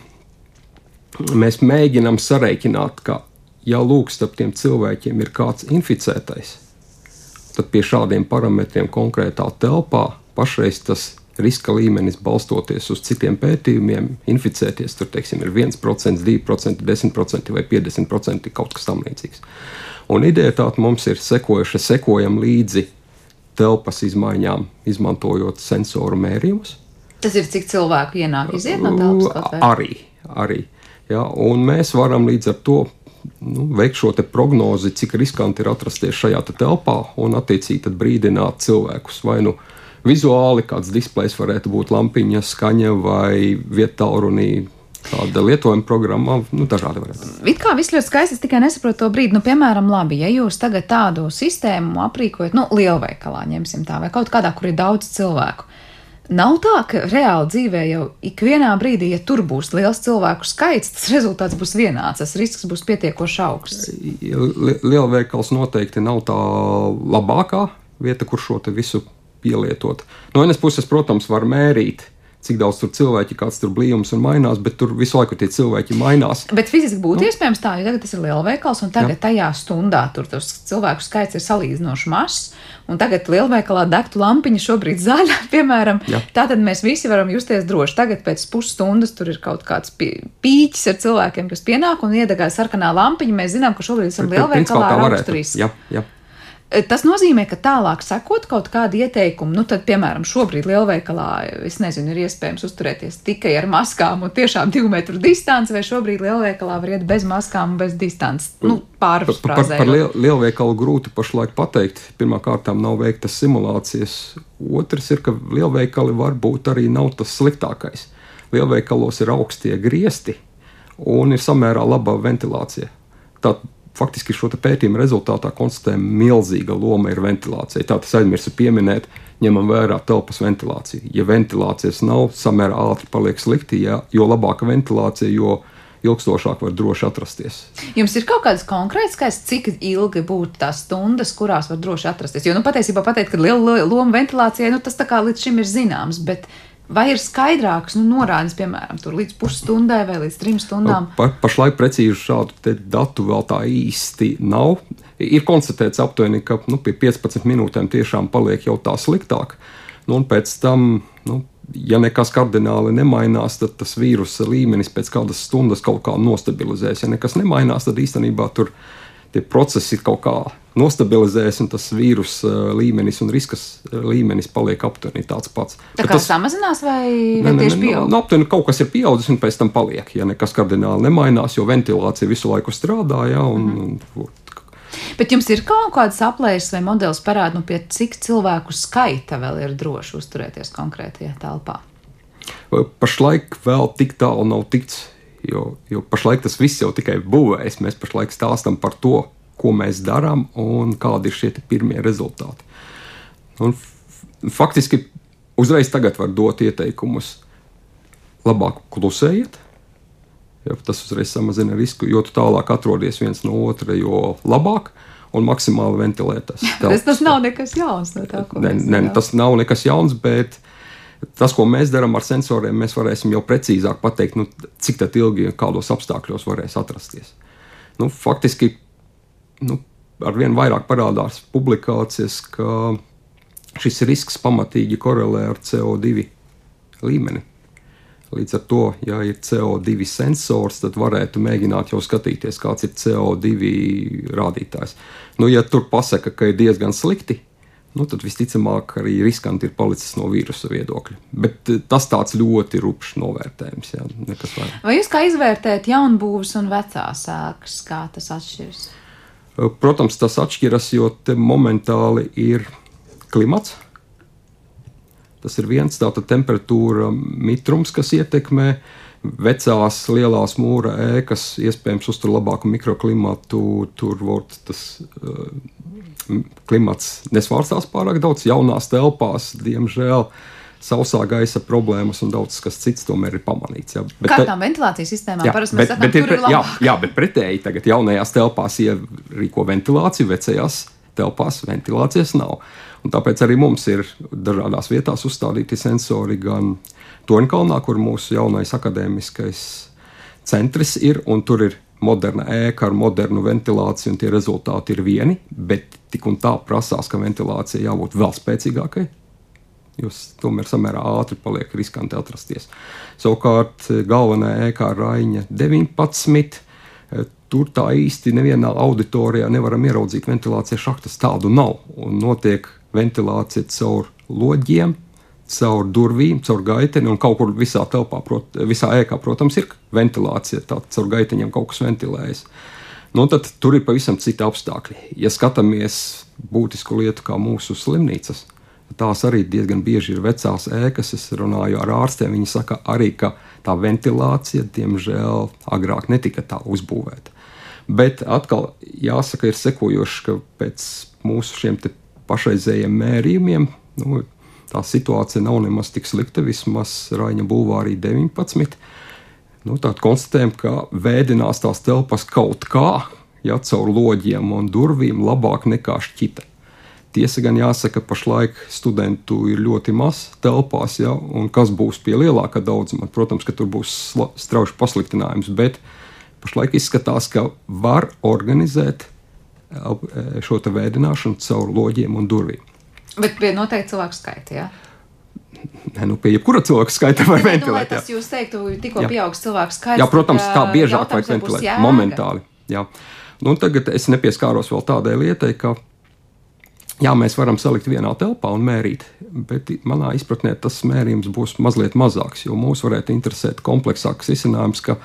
mēs 1.33 1.61
mēģinām 1.65 2.19
sareiķināt, 2.23 3.03
ka, 3.07 3.21
ja 3.67 3.81
lūk, 3.83 4.13
starp 4.15 4.37
tiem 4.39 4.53
cilvēkiem 4.57 5.21
ir 5.25 5.33
kāds 5.37 5.69
inficētais, 5.69 6.57
tad 7.57 7.71
pie 7.73 7.83
šādiem 7.87 8.27
parametriem 8.29 8.89
konkrētā 8.93 9.49
telpā 9.63 10.11
pašreiz 10.37 10.83
tas 10.85 11.07
riska 11.39 11.73
līmenis 11.77 12.17
balstoties 12.25 12.89
uz 12.93 13.03
citiem 13.05 13.37
pētījumiem, 13.41 14.15
inficēties 14.31 14.97
tur 14.97 15.09
teiksim, 15.13 15.43
ir 15.45 15.53
1%, 15.53 16.23
2%, 16.25 16.85
10% 16.91 17.53
vai 17.57 17.65
50% 17.69 18.53
kaut 18.57 18.77
kas 18.77 18.89
tamlīdzīgs. 18.89 19.43
Un 20.13 20.25
ideja 20.25 20.55
tāda 20.63 20.81
mums 20.81 21.07
ir 21.11 21.21
sekojuša, 21.21 21.81
sekojam 21.83 22.39
līdzi 22.41 22.87
telpas 23.59 24.03
izmaiņām, 24.07 24.67
izmantojot 24.89 25.61
sensoru 25.61 26.19
mērījumus. 26.21 26.77
Tas 27.25 27.37
ir 27.37 27.49
cik 27.51 27.69
cilvēku 27.69 28.21
ienāk, 28.23 28.53
iziet 28.57 28.83
no 28.85 28.93
telpas? 28.97 29.57
Arī, 29.65 29.97
arī. 30.29 30.65
Ja, 31.13 31.23
mēs 31.57 31.95
varam 31.95 32.27
līdz 32.27 32.51
ar 32.51 32.61
to 32.67 32.79
nu, 33.41 33.67
veikt 33.79 33.99
šo 34.01 34.13
prognozi, 34.33 34.91
cik 34.91 35.15
riskanti 35.15 35.63
ir 35.63 35.71
atrasties 35.71 36.15
šajā 36.15 36.43
te 36.47 36.55
telpā 36.57 36.99
un 37.17 37.39
attiecīgi 37.39 37.93
brīdināt 37.95 38.65
cilvēkus 38.67 39.23
vai 39.27 39.41
nu 39.47 39.57
vizuāli, 40.07 40.67
kāds 40.67 40.93
displejs 40.95 41.37
varētu 41.39 41.71
būt 41.73 41.93
lampiņa, 41.95 42.43
skaņa 42.43 42.95
vai 43.03 43.55
vietā 43.55 44.09
runī. 44.23 44.67
Tāda 45.07 45.39
lietojuma 45.47 45.85
programma, 45.87 46.41
nu, 46.51 46.65
dažādi 46.67 46.99
varētu 46.99 47.21
būt. 47.23 47.43
It 47.47 47.61
kā 47.63 47.77
viss 47.79 47.93
ļoti 47.95 48.09
skaisti, 48.09 48.35
es 48.35 48.43
tikai 48.43 48.59
nesaprotu 48.65 49.05
to 49.05 49.11
brīdi. 49.15 49.37
Nu, 49.37 49.43
piemēram, 49.45 49.87
labi, 49.87 50.19
ja 50.19 50.31
jūs 50.33 50.59
tagad 50.59 50.89
tādu 50.91 51.29
sistēmu 51.31 52.03
aprīkojat, 52.09 52.57
nu, 52.59 52.65
lielveikalā 52.75 53.45
ņemsim 53.53 53.85
tā, 53.87 54.01
vai 54.03 54.11
kaut 54.11 54.33
kādā, 54.35 54.51
kur 54.59 54.73
ir 54.73 54.75
daudz 54.81 55.07
cilvēku. 55.15 55.69
Nav 56.29 56.57
tā, 56.65 56.75
ka 56.91 57.05
reāli 57.07 57.51
dzīvē 57.53 57.83
jau 57.91 58.05
ikvienā 58.27 58.73
brīdī, 58.81 59.13
ja 59.15 59.21
tur 59.23 59.45
būs 59.47 59.71
liels 59.77 60.01
cilvēku 60.03 60.49
skaits, 60.49 60.91
tas 60.97 61.11
rezultāts 61.15 61.59
būs 61.59 61.77
vienāds, 61.79 62.23
tas 62.23 62.35
risks 62.41 62.67
būs 62.67 62.83
pietiekoši 62.89 63.43
augsts. 63.47 63.91
Lielveikals 64.83 65.53
noteikti 65.55 66.03
nav 66.03 66.25
tā 66.27 66.37
labākā 67.17 67.69
vieta, 68.03 68.27
kur 68.29 68.43
šo 68.43 68.59
visu 68.75 69.05
pielietot. 69.45 70.03
No 70.35 70.43
vienas 70.43 70.59
puses, 70.59 70.89
protams, 70.89 71.29
var 71.31 71.47
mērīt 71.47 72.09
cik 72.47 72.61
daudz 72.61 72.81
tur 72.81 72.93
cilvēki, 72.97 73.37
kāds 73.39 73.61
tur 73.63 73.73
blīvums 73.75 74.13
un 74.17 74.23
mainās, 74.25 74.61
bet 74.63 74.79
tur 74.81 74.95
visu 74.97 75.19
laiku 75.19 75.39
tie 75.39 75.49
cilvēki 75.53 75.97
mainās. 75.99 76.47
Bet 76.57 76.71
fiziski 76.73 77.01
būtu 77.03 77.25
nu. 77.25 77.31
iespējams 77.31 77.63
tā, 77.63 77.77
jo 77.81 77.89
tagad 77.89 78.03
tas 78.05 78.15
ir 78.17 78.23
lielveikals, 78.25 78.83
un 78.87 78.95
tagad 78.95 79.17
jā. 79.17 79.23
tajā 79.27 79.51
stundā 79.59 80.07
tur 80.17 80.31
tas 80.31 80.49
cilvēku 80.71 81.05
skaits 81.05 81.39
ir 81.39 81.45
salīdzinoši 81.45 82.13
mazs, 82.13 82.57
un 82.91 83.01
tagad 83.01 83.29
lielveikalā 83.31 83.87
degtu 83.91 84.23
lampiņa 84.23 84.63
šobrīd 84.63 85.03
zaļa, 85.03 85.39
piemēram. 85.55 86.03
Jā. 86.11 86.23
Tātad 86.37 86.63
mēs 86.63 86.85
visi 86.87 87.11
varam 87.11 87.31
justies 87.35 87.67
droši. 87.69 87.99
Tagad 87.99 88.25
pēc 88.27 88.47
pusstundas 88.53 89.15
tur 89.17 89.31
ir 89.33 89.41
kaut 89.43 89.67
kāds 89.67 89.93
pīķis 89.97 90.91
ar 90.93 91.01
cilvēkiem, 91.05 91.51
kas 91.53 91.65
pienāk 91.67 92.05
un 92.07 92.17
iedegā 92.17 92.51
sarkanā 92.53 92.93
lampiņa. 92.97 93.41
Mēs 93.43 93.57
zinām, 93.59 93.77
ka 93.77 93.87
šobrīd 93.87 94.13
esam 94.13 94.31
lielveikalā 94.33 94.93
ar 94.93 95.09
augstu 95.11 95.37
risku. 95.37 95.65
Eh, 96.67 96.83
tas 96.83 97.05
nozīmē, 97.07 97.45
ka 97.47 97.55
tālāk 97.63 98.01
sekot 98.03 98.49
kaut 98.51 98.67
kādu 98.73 98.99
ieteikumu, 98.99 99.55
nu, 99.55 99.63
tad, 99.71 99.85
piemēram, 99.87 100.25
šobrīd 100.27 100.67
lielveikalā, 100.67 101.27
es 101.69 101.77
nezinu, 101.79 102.11
ir 102.11 102.25
iespējams 102.25 102.67
uzturēties 102.67 103.21
tikai 103.29 103.53
ar 103.61 103.69
maskām 103.71 104.25
un 104.27 104.33
tiešām 104.35 104.73
divu 104.75 104.91
metru 104.91 105.21
distanci, 105.23 105.71
vai 105.77 105.85
šobrīd 105.87 106.25
lielveikalā 106.25 106.81
var 106.83 106.95
iet 106.97 107.05
bez 107.07 107.23
maskām 107.29 107.77
un 107.77 107.79
bez 107.85 107.95
distances. 108.01 108.57
Nu, 108.67 108.81
pārpusprāzē. 108.99 109.63
Par, 109.63 109.71
par, 109.77 109.85
par 109.85 109.93
liel, 109.93 110.09
lielveikalu 110.27 110.75
grūti 110.81 111.15
pašlaik 111.15 111.55
pateikt. 111.55 112.03
Pirmkārt, 112.19 112.73
nav 112.75 112.99
veiktas 113.05 113.39
simulācijas. 113.39 114.19
Otrs 114.59 115.13
ir, 115.15 115.23
ka 115.23 115.37
lielveikali 115.37 116.19
varbūt 116.19 116.73
arī 116.75 116.89
nav 116.91 117.13
tas 117.21 117.31
sliktākais. 117.39 118.09
Lielveikalos 118.51 119.23
ir 119.23 119.31
augstie 119.37 119.79
griesti 119.79 120.35
un 120.99 121.31
ir 121.37 121.43
samērā 121.43 121.87
laba 121.87 122.19
ventilācija. 122.27 122.91
Tad 123.45 123.63
faktiski 123.97 124.35
šo 124.37 124.51
pētījumu 124.53 125.01
rezultātā 125.01 125.53
konstatējam, 125.57 126.03
milzīga 126.21 126.77
loma 126.77 127.13
ir 127.13 127.23
ventilācija. 127.25 127.87
Tā 127.87 127.99
tas 128.03 128.19
aizmirsu 128.21 128.53
pieminēt, 128.57 129.09
ņemam 129.45 129.71
vērā 129.71 129.99
telpas 130.09 130.41
ventilāciju. 130.45 131.11
Ja 131.17 131.27
ventilācijas 131.29 132.03
nav, 132.07 132.31
samērā 132.37 132.77
ātri 132.93 133.09
paliek 133.13 133.41
slikti, 133.41 133.83
ja, 133.85 134.03
jo 134.13 134.29
labāka 134.29 134.69
ventilācija, 134.69 135.31
jo 135.33 135.61
ilgstošāk 136.07 136.63
var 136.63 136.75
droši 136.77 137.07
atrasties. 137.09 137.61
Jums 137.99 138.15
ir 138.19 138.27
kaut 138.29 138.45
kāds 138.45 138.65
konkrēts 138.69 139.17
skaits, 139.17 139.41
cik 139.49 139.73
ilgi 139.81 140.23
būtu 140.27 140.61
tās 140.61 140.85
stundas, 140.85 141.33
kurās 141.37 141.71
var 141.73 141.81
droši 141.83 142.11
atrasties? 142.13 142.47
Jo, 142.47 142.55
nu, 142.57 142.63
patiesībā 142.67 143.03
pateikt, 143.07 143.33
ka 143.33 143.41
liela 143.41 143.81
loma 143.89 144.19
ventilācijai, 144.19 144.71
nu, 144.75 144.81
tas 144.85 144.99
tā 144.99 145.09
kā 145.09 145.23
līdz 145.27 145.49
šim 145.49 145.61
ir 145.63 145.71
zināms, 145.71 146.21
bet 146.27 146.47
Vai 146.87 147.09
ir 147.11 147.19
skaidrāks 147.19 147.97
nu, 147.99 148.05
norādes, 148.13 148.55
piemēram, 148.59 149.01
līdz 149.03 149.35
pusstundai 149.41 150.05
vai 150.07 150.21
līdz 150.23 150.37
trim 150.39 150.61
stundām? 150.63 151.09
Pa, 151.19 151.33
pašlaik 151.43 151.75
precīzi 151.79 152.15
šādu 152.21 152.77
datu 152.93 153.27
vēl 153.27 153.43
tā 153.51 153.65
īsti 153.67 154.37
nav. 154.47 154.79
Ir 155.19 155.43
konstatēts 155.49 156.03
aptuveni, 156.03 156.45
ka 156.47 156.61
nu, 156.71 156.79
pie 156.79 156.95
15 156.95 157.49
minūtēm 157.49 157.91
tiešām 157.91 158.31
paliek 158.31 158.69
jau 158.69 158.77
tā 158.79 158.95
sliktāk. 159.03 159.57
Nu, 160.07 160.21
un 160.21 160.29
pēc 160.31 160.53
tam, 160.63 161.01
nu, 161.27 161.41
ja 161.75 161.99
nekas 161.99 162.31
kardināli 162.35 162.95
nemainās, 162.95 163.59
tad 163.59 163.75
tas 163.81 163.97
vīrusa 163.99 164.47
līmenis 164.47 164.93
pēc 164.95 165.11
kādas 165.17 165.43
stundas 165.49 165.83
kaut 165.83 166.05
kā 166.07 166.15
nostabilizēs. 166.21 167.03
Ja 167.03 167.11
nekas 167.11 167.35
nemainās, 167.41 167.89
tad 167.89 167.99
īstenībā 167.99 168.47
tur 168.55 168.71
tie 169.37 169.43
procesi 169.45 169.99
kaut 170.01 170.23
kā 170.25 170.37
nostabilizējas, 170.77 171.63
un 171.65 171.71
tas 171.73 171.87
vīrusu 171.97 172.49
uh, 172.49 172.57
līmenis 172.77 173.23
un 173.25 173.31
riskas 173.33 173.63
uh, 173.89 174.01
līmenis 174.05 174.49
paliek 174.53 174.83
aptuveni 174.85 175.25
tāds 175.29 175.53
pats. 175.53 175.79
Tā 175.97 176.05
kā 176.05 176.17
tas 176.17 176.29
samazinās 176.29 176.83
vai, 176.85 177.07
vai 177.45 177.55
ne, 177.55 177.65
tieši 177.65 177.81
pieaug? 177.81 178.11
Nu, 178.13 178.21
aptuveni 178.21 178.49
kaut 178.51 178.67
kas 178.69 178.83
ir 178.85 178.91
pieaudzis 178.93 179.31
un 179.33 179.41
pēc 179.41 179.57
tam 179.61 179.73
paliek, 179.73 180.11
ja 180.19 180.29
nekas 180.29 180.53
kardināli 180.57 181.09
nemainās, 181.09 181.57
jo 181.57 181.65
ventilācija 181.69 182.29
visu 182.29 182.53
laiku 182.53 182.75
strādā. 182.77 183.25
Ja, 183.33 183.45
un, 183.49 183.71
mm 183.73 183.99
-hmm. 184.17 184.43
Bet 185.17 185.33
jums 185.33 185.49
ir 185.51 185.65
kaut 185.65 185.95
kāds 185.97 186.21
aplēses 186.25 186.73
vai 186.73 186.83
modelis 186.85 187.21
parāda, 187.25 187.55
nu, 187.55 187.63
pie 187.63 187.81
cik 187.89 188.17
cilvēku 188.21 188.73
skaita 188.73 189.41
vēl 189.41 189.63
ir 189.65 189.75
droši 189.75 190.17
uzturēties 190.17 190.73
konkrētajā 190.77 191.35
telpā? 191.41 191.81
Pašlaik 193.01 193.57
vēl 193.65 193.89
tik 193.99 194.17
tālu 194.21 194.45
nav 194.45 194.65
tikts, 194.71 195.07
jo, 195.51 195.77
jo 195.91 196.03
pašlaik 196.03 196.45
tas 196.45 196.59
viss 196.61 196.83
jau 196.83 196.93
tikai 196.95 197.19
būvēs. 197.25 197.81
Mēs 197.85 197.99
pašlaik 198.01 198.35
stāstam 198.35 198.79
par 198.81 198.97
to, 199.01 199.27
ko 199.57 199.73
mēs 199.73 200.03
darām 200.05 200.47
un 200.61 200.95
kādi 201.01 201.31
ir 201.31 201.37
šie 201.37 201.53
pirmie 201.69 202.03
rezultāti. 202.05 202.67
Un 203.63 203.73
faktiski 204.53 205.07
uzreiz 205.57 205.91
tagad 205.93 206.19
var 206.21 206.33
dot 206.37 206.61
ieteikumus. 206.65 207.39
Labāk 208.47 208.85
klusējiet, 208.95 209.57
jo 210.69 210.77
tas 210.87 211.01
uzreiz 211.03 211.33
samazina 211.35 211.75
risku, 211.75 212.07
jo 212.07 212.21
tālāk 212.23 212.69
atrodies 212.71 213.19
viens 213.19 213.43
no 213.43 213.57
otra, 213.67 213.97
jo 213.99 214.37
labāk 214.47 214.93
un 215.35 215.47
maksimāli 215.49 216.05
ventilētas. 216.05 216.63
tas, 216.79 217.03
tas 217.09 217.23
nav 217.25 217.41
nekas 217.43 217.75
jauns 217.75 218.15
no 218.15 218.23
tā, 218.31 218.45
ne, 218.63 218.77
darām. 218.79 219.03
Tas 219.17 219.33
nav 219.37 219.57
nekas 219.59 219.83
jauns, 219.89 220.15
bet 220.15 220.61
tas, 221.39 221.55
ko 221.57 221.67
mēs 221.69 221.93
darām 221.93 222.17
ar 222.19 222.25
sensoriem, 222.27 222.77
mēs 222.77 222.97
varēsim 222.97 223.33
jau 223.35 223.43
precīzāk 223.47 224.01
pateikt, 224.03 224.39
nu, 224.39 224.47
cik 224.83 225.05
ilgi 225.09 225.51
un 225.51 225.59
kādos 225.59 225.91
apstākļos 225.95 226.47
varēs 226.49 226.77
atrasties. 226.81 227.35
Nu, 228.01 228.09
faktiski 228.13 228.75
nu, 229.65 229.81
arvien 230.25 230.57
vairāk 230.57 230.87
parādās 230.89 231.41
publikācijas, 231.53 232.41
ka 232.53 232.97
šis 233.81 234.03
risks 234.09 234.41
pamatīgi 234.41 234.99
korelē 235.01 235.47
ar 235.51 235.61
CO2 235.61 236.27
līmeni. 237.05 237.43
Līdz 238.37 238.57
ar 238.59 238.63
to, 238.69 238.83
ja 239.07 239.21
ir 239.23 239.39
CO2 239.39 240.05
sensors, 240.09 240.81
tad 240.83 240.97
varētu 240.99 241.41
mēģināt 241.41 241.93
jau 241.95 242.01
skatīties, 242.03 242.59
kāds 242.59 242.89
ir 242.89 242.97
CO2 242.99 244.33
rādītājs. 244.35 244.97
Nu, 245.39 245.49
ja 245.49 245.63
tur 245.63 245.87
pasaka, 245.93 246.33
ka 246.35 246.51
ir 246.51 246.57
diezgan 246.59 246.97
slikti, 246.97 247.39
nu, 247.97 248.05
tad 248.09 248.25
visticamāk 248.25 248.99
arī 249.01 249.17
riskanti 249.25 249.69
ir 249.69 249.75
palicis 249.77 250.17
no 250.19 250.29
vīrusa 250.33 250.69
viedokļa. 250.73 251.17
Bet 251.45 251.73
eh, 251.73 251.81
tas 251.89 252.09
tāds 252.11 252.37
ļoti 252.37 252.81
rupšs 252.85 253.17
novērtējums. 253.23 253.95
Jā, 253.97 254.07
Vai 254.85 254.99
jūs 254.99 255.11
kā 255.13 255.25
izvērtējat 255.31 255.89
jaunbūvas 255.93 256.55
un 256.61 256.71
vecās 256.73 257.25
ēkas, 257.33 257.81
kā 257.89 258.03
tas 258.15 258.31
atšķiras? 258.37 258.85
Eh, 259.57 259.73
protams, 259.81 260.19
tas 260.21 260.39
atšķiras, 260.43 260.93
jo 260.99 261.11
te 261.25 261.37
momentāli 261.39 262.29
ir 262.41 262.69
klimats. 263.33 263.77
Tas 265.45 265.57
ir 265.61 265.69
viens 265.71 266.01
tāds 266.01 266.25
temperatūra 266.27 267.11
mitrums, 267.13 267.93
kas 267.95 268.13
ietekmē 268.17 268.71
vecās 269.39 270.01
lielās 270.13 270.57
mūra 270.61 270.95
ēkas, 271.19 271.57
iespējams, 271.63 272.11
uztur 272.13 272.35
labāku 272.37 272.71
mikroklimatu. 272.71 273.61
Tur 273.99 274.21
var 274.23 274.45
tas 274.69 274.83
uh, 275.01 275.47
klimats 276.69 277.27
nesvārstās 277.35 277.89
pārāk 277.93 278.21
daudz. 278.23 278.47
Jaunās 278.49 278.91
telpās, 278.93 279.53
diemžēl, 279.63 280.27
sausā 280.87 281.23
gaisa 281.29 281.63
problēmas 281.65 282.23
un 282.27 282.33
daudz 282.35 282.59
kas 282.65 282.79
cits 282.83 283.07
tomēr 283.09 283.39
ir 283.39 283.45
pamanīts. 283.47 283.97
Jā. 283.97 284.05
Bet, 284.19 284.31
Kā 284.33 284.43
tām 284.49 284.63
ventilācijas 284.63 285.15
sistēmām 285.15 285.53
parasti 285.55 285.79
mēs 285.79 285.91
sakām, 285.93 286.05
bet 286.07 286.19
ir, 286.21 286.35
ir 286.37 286.51
jā, 286.53 286.61
jā, 286.89 286.99
bet 287.03 287.15
pretēji 287.17 287.63
tagad 287.65 287.89
jaunajās 287.91 288.35
telpās 288.37 288.79
ierīko 288.85 289.67
ventilāciju, 289.71 290.31
vecajās 290.31 290.85
telpās 291.17 291.63
ventilācijas 291.67 292.35
nav. 292.37 292.61
Un 293.05 293.13
tāpēc 293.15 293.41
arī 293.47 293.57
mums 293.61 293.87
ir 293.91 294.05
dažādās 294.31 294.91
vietās 294.91 295.25
uzstādīti 295.29 295.79
sensori 295.79 296.39
gan 296.43 296.75
Toņkalnā, 297.27 297.81
kur 297.83 297.99
mūsu 297.99 298.37
jaunais 298.37 298.73
akadēmiskais 298.77 299.61
centrs 300.47 300.97
ir, 301.03 301.23
un 301.27 301.43
tur 301.47 301.67
ir 301.67 301.77
moderna 302.05 302.47
ēka 302.53 302.87
ar 302.89 302.97
modernu 302.97 303.43
ventilāciju, 303.45 304.13
un 304.13 304.19
tie 304.21 304.31
rezultāti 304.33 304.95
ir 304.95 305.03
vieni, 305.07 305.39
bet 305.51 305.97
tik 306.13 306.27
un 306.29 306.37
tā 306.41 306.55
prasās, 306.67 307.09
ka 307.11 307.21
ventilācija 307.21 307.87
jābūt 307.89 308.17
vēl 308.19 308.35
spēcīgākai. 308.37 309.07
Jūs 309.97 310.21
tomēr 310.43 310.69
samērā 310.69 311.01
ātri 311.17 311.39
paliek 311.41 311.73
riskanti 311.73 312.19
atrasties. 312.19 312.69
Savukārt, 313.21 313.89
galvenā 314.09 314.53
ēkā 314.69 314.91
Raņa 314.93 315.47
19. 315.49 316.61
Tur 317.47 317.71
tā 317.73 317.87
īsti 317.95 318.35
nevienā 318.37 318.75
auditorijā 318.83 319.49
nevaram 319.49 319.87
ieraudzīt 319.87 320.27
ventilācijas 320.29 320.83
šahtas. 320.83 321.17
Tādu 321.23 321.49
nav. 321.49 321.79
Un 321.97 322.19
notiek 322.21 322.67
ventilācija 322.97 323.71
caur 323.73 324.11
loģiem, 324.29 324.97
caur 325.47 325.87
durvīm, 325.87 326.41
caur 326.47 326.63
gaiteni, 326.67 327.11
un 327.11 327.19
kaut 327.23 327.39
kur 327.39 327.53
visā 327.57 327.85
telpā, 327.91 328.21
prot, 328.27 328.59
visā 328.67 328.91
ēkā, 329.01 329.19
protams, 329.23 329.59
ir 329.61 329.69
ventilācija. 329.95 330.65
Tātad 330.67 330.91
caur 330.97 331.13
gaiteņiem 331.15 331.53
kaut 331.55 331.71
kas 331.73 331.85
ventilējas. 331.87 332.45
Nu, 333.17 333.25
tad 333.31 333.49
tur 333.63 333.79
ir 333.79 333.87
pavisam 333.87 334.19
citi 334.21 334.45
apstākļi. 334.45 335.15
Ja 335.23 335.31
skatāmies 335.33 336.27
būtisku 336.53 336.99
lietu 337.01 337.25
kā 337.25 337.39
mūsu 337.41 337.77
slimnīcas, 337.79 338.45
tās 338.99 339.23
arī 339.27 339.45
diezgan 339.49 339.81
bieži 339.87 340.17
ir 340.17 340.25
vecās 340.25 340.69
ēkas. 340.69 341.15
Es 341.17 341.31
runāju 341.39 341.81
ar 341.81 341.95
ārstiem, 342.03 342.35
viņi 342.37 342.51
saka 342.51 342.81
arī, 342.85 343.13
ka 343.17 343.33
tā 343.67 343.77
ventilācija, 343.79 344.67
diemžēl, 344.77 345.49
agrāk 345.79 346.11
netika 346.13 346.45
tā 346.45 346.61
uzbūvēta. 346.65 347.33
Bet 347.87 348.23
atkal 348.27 348.73
jāsaka, 348.83 349.49
ir 349.49 349.59
sekojoši, 349.59 350.23
ka 350.27 350.39
pēc 350.59 350.87
mūsu 351.27 351.61
šiem 351.63 351.79
pašreizējiem 352.27 352.97
mērījumiem 353.01 353.69
nu, 354.03 354.25
tā 354.71 354.83
situācija 354.85 355.43
nav 355.45 355.61
nemaz 355.65 355.93
tik 355.95 356.09
slikta, 356.09 356.45
vismaz 356.45 357.13
Raņa 357.17 357.47
Bulvārī 357.49 357.97
19. 358.01 358.77
Nu, 359.67 359.77
Tātad 359.79 360.03
konstatējam, 360.03 360.53
ka 360.55 360.75
vēdinās 360.95 361.63
tās 361.63 361.83
telpas 361.83 362.27
kaut 362.29 362.69
kā, 362.71 363.07
ja 363.47 363.59
caur 363.63 363.91
loģiem 363.91 364.53
un 364.55 364.69
durvīm 364.73 365.25
labāk 365.27 365.67
nekā 365.71 365.99
šķita. 366.03 366.45
Tiesa 367.17 367.41
gan 367.41 367.57
jāsaka, 367.57 368.03
pašlaik 368.05 368.59
studentu 368.69 369.47
ir 369.49 369.63
ļoti 369.65 369.95
maz 369.97 370.27
telpās, 370.45 370.99
ja, 371.01 371.15
un 371.15 371.49
kas 371.49 371.73
būs 371.73 372.03
pie 372.05 372.13
lielāka 372.21 372.61
daudzuma, 372.61 373.09
protams, 373.09 373.47
ka 373.47 373.55
tur 373.57 373.71
būs 373.73 373.95
strauji 374.37 374.77
pasliktinājums, 374.77 375.49
bet 375.57 375.81
pašlaik 376.45 376.77
izskatās, 376.77 377.31
ka 377.33 377.49
var 377.67 378.11
organizēt 378.21 379.07
e, 379.07 380.43
šo 380.45 380.61
vēdināšanu 380.61 381.41
caur 381.41 381.73
loģiem 381.73 382.21
un 382.21 382.29
durvīm. 382.29 382.76
Bet 383.21 383.39
pie 383.41 383.53
noteikti 383.57 383.95
cilvēku 383.95 384.17
skaita. 384.19 384.57
Ja? 384.57 384.69
Ne, 385.97 386.07
nu, 386.11 386.17
pie 386.21 386.35
jebkura 386.35 386.61
cilvēka 386.67 386.93
skaita 386.93 387.27
var 387.29 387.41
nu, 387.41 387.49
ventilēt. 387.49 387.91
Tas 387.91 388.11
jūs 388.11 388.29
teiktu, 388.31 388.63
tikko 388.83 389.07
pieaugs 389.09 389.43
cilvēku 389.45 389.77
skaits. 389.77 390.01
Jā, 390.03 390.09
protams, 390.11 390.45
tā 390.55 390.65
biežāk 390.73 391.13
vajag 391.13 391.31
ventilēt. 391.37 391.69
Momentāli. 391.83 392.45
Jā. 392.73 392.85
Nu, 393.45 393.55
tagad 393.61 393.89
es 393.93 394.09
nepieskāros 394.13 394.71
vēl 394.73 394.83
tādai 394.89 395.15
lietai, 395.21 395.53
ka 395.59 395.75
jā, 397.05 397.13
mēs 397.19 397.37
varam 397.39 397.59
salikt 397.61 397.89
vienā 397.91 398.13
telpā 398.19 398.51
un 398.57 398.65
mērīt, 398.67 399.05
bet 399.21 399.73
manā 399.89 400.15
izpratnē 400.17 400.55
tas 400.61 400.81
mērījums 400.89 401.31
būs 401.33 401.57
mazliet 401.63 401.97
mazāks, 401.99 402.47
jo 402.49 402.57
mūs 402.59 402.85
varētu 402.87 403.15
interesēt 403.15 403.63
kompleksāks 403.65 404.33
risinājums, 404.33 404.83
ka 404.85 404.99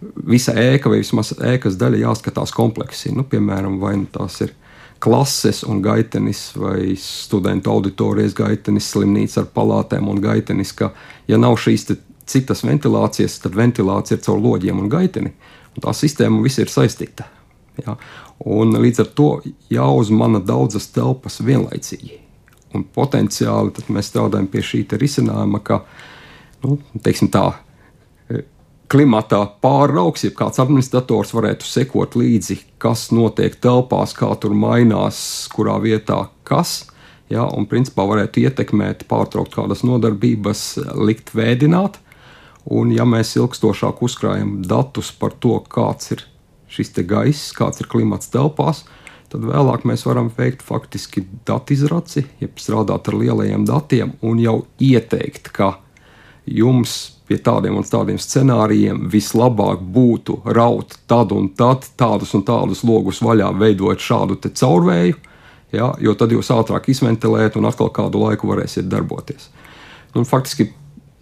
visa 0.00 0.54
ēka 0.56 0.92
vai 0.92 1.00
vismaz 1.02 1.32
ēkas 1.36 1.78
daļa 1.80 2.04
jāskatās 2.04 2.52
kompleksi. 2.56 3.14
Nu, 3.16 3.24
piemēram, 3.28 3.80
vai 3.82 3.96
nu 4.00 4.08
tās 4.12 4.40
ir 4.44 4.54
klases 5.00 5.62
un 5.64 5.80
gaitenis 5.82 6.50
vai 6.60 6.94
studentu 7.00 7.72
auditorijas 7.72 8.34
gaitenis, 8.36 8.90
slimnīca 8.92 9.42
ar 9.42 9.50
palātēm 9.54 10.08
un 10.12 10.20
gaitenis, 10.20 10.74
ka, 10.76 10.92
ja 11.28 11.38
nav 11.40 11.56
šīs 11.60 11.88
citas 12.30 12.64
ventilācijas, 12.66 13.38
tad 13.42 13.56
ventilācija 13.58 14.18
ir 14.18 14.24
caur 14.24 14.40
loģiem 14.40 14.82
un 14.82 14.90
gaiteni. 14.92 15.32
Un 15.74 15.84
tā 15.86 15.94
sistēma 15.96 16.42
viss 16.44 16.60
ir 16.60 16.70
saistīta. 16.70 17.26
Ja? 17.80 17.96
Un 18.44 18.76
līdz 18.82 19.04
ar 19.04 19.10
to 19.16 19.30
jāuzmana 19.72 20.40
daudzas 20.44 20.90
telpas 20.94 21.40
vienlaicīgi. 21.44 22.18
Un 22.74 22.84
potenciāli 22.94 23.88
mēs 23.90 24.12
strādājam 24.12 24.46
pie 24.50 24.62
šī 24.62 24.84
risinājuma, 25.00 25.62
ka 25.64 25.80
nu, 26.62 26.78
tā 27.02 27.46
klimatā 28.90 29.40
pāraugs, 29.62 30.24
ja 30.26 30.34
kāds 30.34 30.60
administrators 30.62 31.34
varētu 31.36 31.66
sekot 31.66 32.16
līdzi, 32.18 32.58
kas 32.82 33.08
notiek 33.14 33.54
telpās, 33.62 34.14
kā 34.18 34.30
tur 34.42 34.54
mainās, 34.56 35.20
kurā 35.54 35.78
vietā 35.82 36.24
kas. 36.48 36.90
Ja, 37.30 37.44
un 37.46 37.68
principā 37.70 38.08
varētu 38.10 38.42
ietekmēt, 38.42 39.04
pārtraukt 39.10 39.54
kādas 39.54 39.84
nodarbības, 39.86 40.64
likt 40.98 41.30
vēdināt. 41.36 42.00
Un, 42.66 42.90
ja 42.92 43.06
mēs 43.08 43.36
ilgstošāk 43.38 44.02
uzkrājam 44.04 44.58
datus 44.66 45.12
par 45.16 45.36
to, 45.38 45.60
kāds 45.70 46.10
ir 46.16 46.24
šis 46.70 46.92
gaiss, 47.06 47.54
kāds 47.56 47.80
ir 47.82 47.88
klimats 47.90 48.30
telpās, 48.30 48.84
tad 49.30 49.46
vēlāk 49.46 49.86
mēs 49.86 50.04
varam 50.06 50.30
veikt 50.34 50.62
faktiski 50.66 51.22
datu 51.46 51.74
izraci, 51.74 52.26
jeb 52.42 52.58
strādāt 52.58 53.08
ar 53.08 53.16
lielajiem 53.18 53.64
datiem 53.66 54.16
un 54.26 54.42
jau 54.42 54.56
ieteikt, 54.82 55.52
ka 55.54 55.76
jums 56.50 56.98
pie 57.30 57.38
tādiem 57.38 57.76
un 57.78 57.86
tādiem 57.86 58.18
scenārijiem 58.18 59.04
vislabāk 59.12 59.82
būtu 59.94 60.40
raut 60.50 60.96
tad 61.10 61.30
un 61.32 61.48
tad 61.54 61.86
tādus 62.00 62.34
un 62.34 62.42
tādus 62.46 62.82
logus 62.82 63.22
vaļā, 63.22 63.52
veidot 63.58 64.02
šādu 64.02 64.40
caurvēju, 64.48 65.14
ja, 65.76 65.92
jo 66.02 66.14
tad 66.18 66.34
jūs 66.34 66.50
ātrāk 66.50 66.90
izventilējat 66.90 67.60
un 67.60 67.70
atkal 67.70 67.92
kādu 67.94 68.24
laiku 68.24 68.50
varēsiet 68.50 68.90
darboties. 68.90 69.48
Un, 70.18 70.26
faktiski 70.26 70.72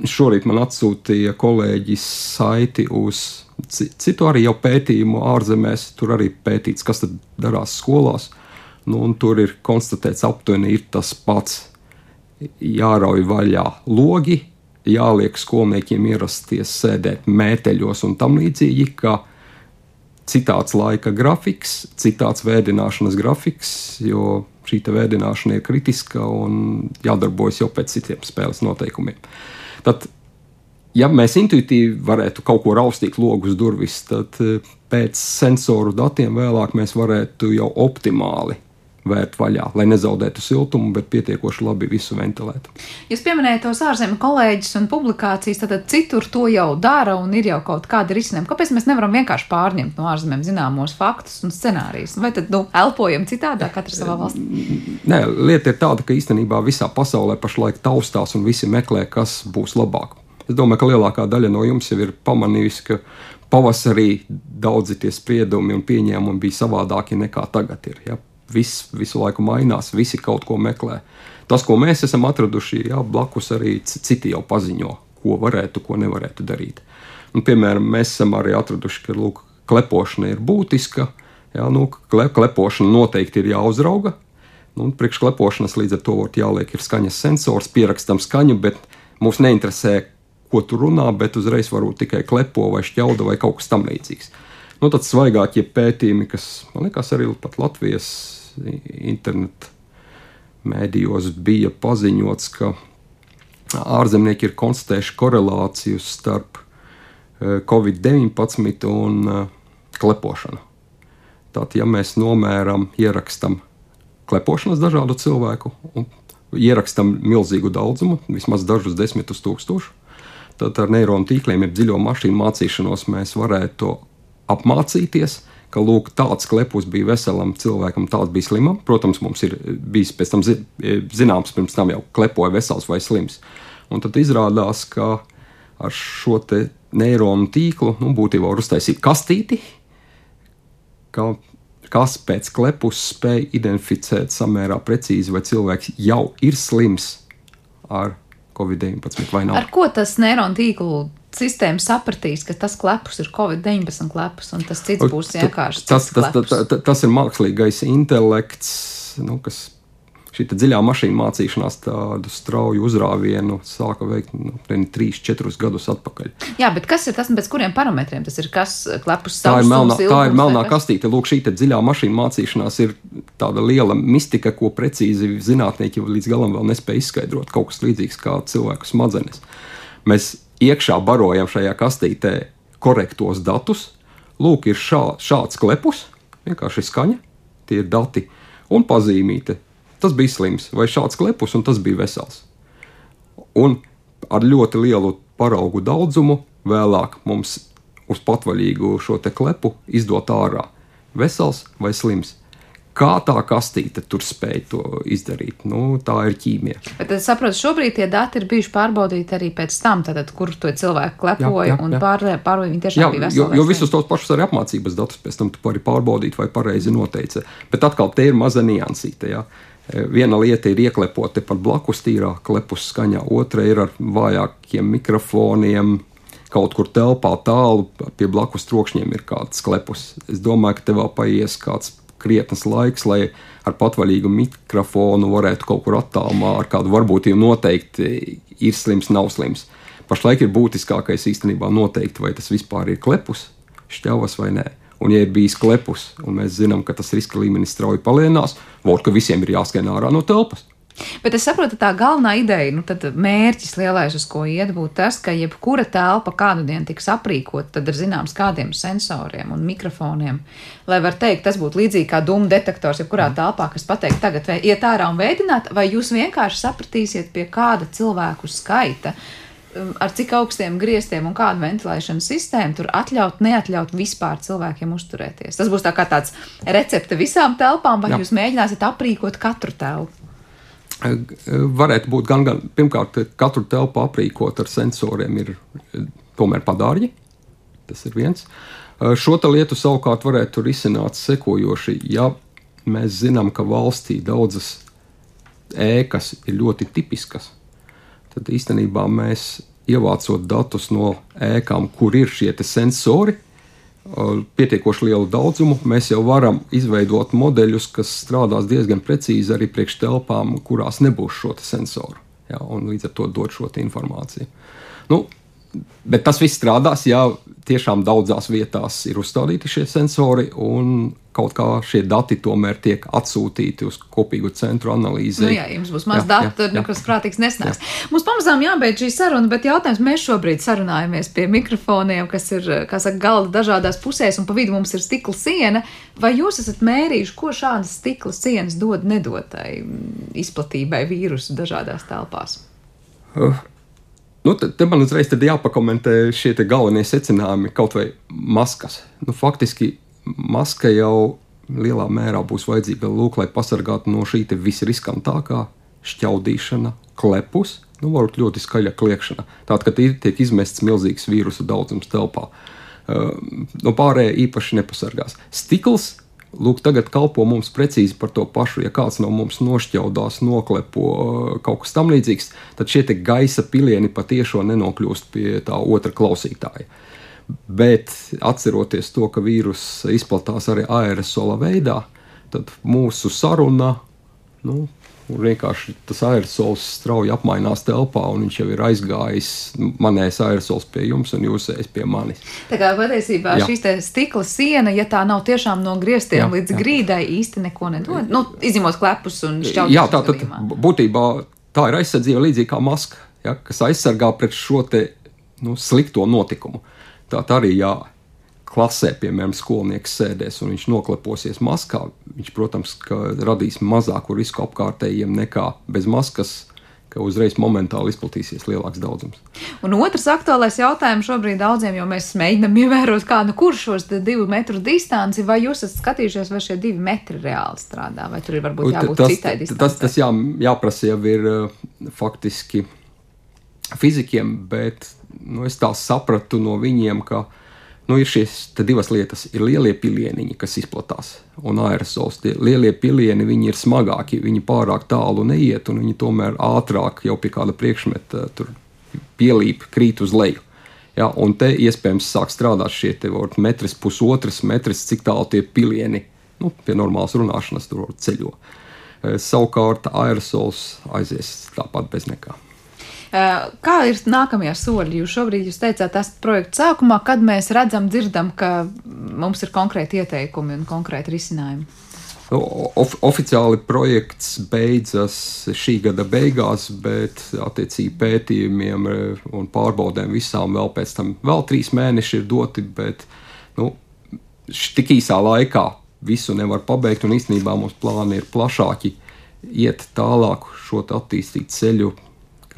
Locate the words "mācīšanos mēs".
122.36-123.36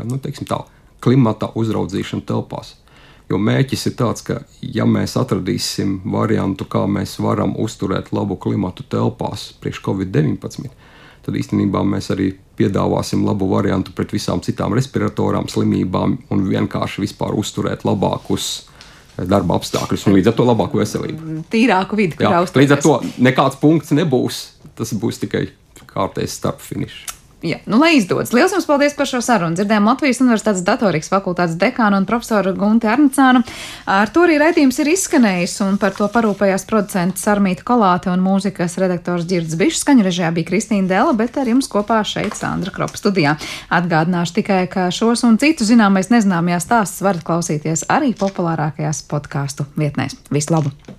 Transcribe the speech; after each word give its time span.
ka 0.01 0.09
nu, 0.09 0.21
tā, 0.21 0.63
klimata 1.05 1.51
uzraudzīšana 1.59 2.25
telpās. 2.29 2.75
Jo 3.31 3.39
mērķis 3.39 3.87
ir 3.87 3.95
tāds, 3.95 4.25
ka, 4.27 4.41
ja 4.59 4.87
mēs 4.91 5.15
atradīsim 5.21 6.01
variantu, 6.11 6.67
kā 6.67 6.83
mēs 6.91 7.15
varam 7.23 7.53
uzturēt 7.63 8.11
labu 8.17 8.35
klimatu 8.41 8.83
telpās 8.91 9.53
priekš 9.63 9.85
Covid-19, 9.87 10.67
tad 11.23 11.39
īstenībā 11.39 11.85
mēs 11.87 12.11
arī 12.11 12.33
piedāvāsim 12.59 13.23
labu 13.25 13.47
variantu 13.53 13.95
pret 13.95 14.11
visām 14.17 14.43
citām 14.43 14.75
respiratorām, 14.75 15.47
slimībām 15.53 16.19
un 16.35 16.43
vienkārši 16.49 17.05
vispār 17.05 17.37
uzturēt 17.39 17.87
labākus 17.87 18.49
eh, 18.59 19.23
darba 19.31 19.61
apstākļus 19.61 20.09
un 20.09 20.19
līdz 20.19 20.33
ar 20.33 20.39
to 20.41 20.49
labāku 20.51 20.83
veselību. 20.83 21.39
Tīrāku 21.55 22.01
vidi, 22.03 22.19
kā 22.19 22.35
uzturēt. 22.43 22.65
Līdz 22.65 22.77
ar 22.77 22.85
to 22.85 22.99
nekāds 23.31 23.63
punkts 23.63 23.95
nebūs, 23.95 24.43
tas 24.75 24.91
būs 24.91 25.23
tikai 25.23 25.47
kārtējs 25.95 26.35
starp 26.41 26.67
finišs. 26.67 27.20
Jā, 27.41 27.57
nu, 27.65 27.79
lai 27.81 27.95
izdodas. 27.97 28.35
Lielas 28.37 28.53
jums 28.53 28.67
paldies 28.69 28.93
par 28.97 29.09
šo 29.09 29.23
sarunu. 29.25 29.57
Dzirdējām 29.57 29.87
Latvijas 29.89 30.19
Universitātes 30.21 30.61
datorikas 30.65 31.09
fakultātes 31.09 31.57
dekānu 31.61 31.97
un 32.03 32.07
profesoru 32.09 32.53
Gunti 32.57 32.91
Arnicānu. 32.91 33.41
Ar 33.89 34.13
to 34.13 34.27
arī 34.27 34.37
raidījums 34.43 34.77
ir 34.83 34.91
izskanējis, 34.93 35.57
un 35.65 35.79
par 35.81 35.97
to 35.97 36.09
parūpējās 36.13 36.67
producents 36.69 37.25
Sarmīta 37.25 37.65
Kolāte 37.65 38.13
un 38.13 38.21
mūzikas 38.25 38.77
redaktors 38.83 39.25
Girds 39.31 39.57
Bišs. 39.57 39.81
Skaņu 39.87 40.05
režijā 40.05 40.29
bija 40.37 40.51
Kristīna 40.53 40.93
Dela, 40.93 41.17
bet 41.17 41.41
ar 41.41 41.49
jums 41.49 41.71
kopā 41.73 42.03
šeit 42.05 42.37
Sandra 42.37 42.77
Kropa 42.77 43.01
studijā. 43.01 43.39
Atgādināšu 43.73 44.37
tikai, 44.43 44.63
ka 44.69 44.91
šos 44.93 45.25
un 45.25 45.41
citus 45.41 45.73
zināmais 45.73 46.13
nezināmajās 46.13 46.69
stāstus 46.69 47.07
varat 47.09 47.25
klausīties 47.25 47.89
arī 47.89 48.13
populārākajās 48.21 49.07
podkāstu 49.09 49.65
vietnēs. 49.81 50.21
Vislabāk! 50.29 50.99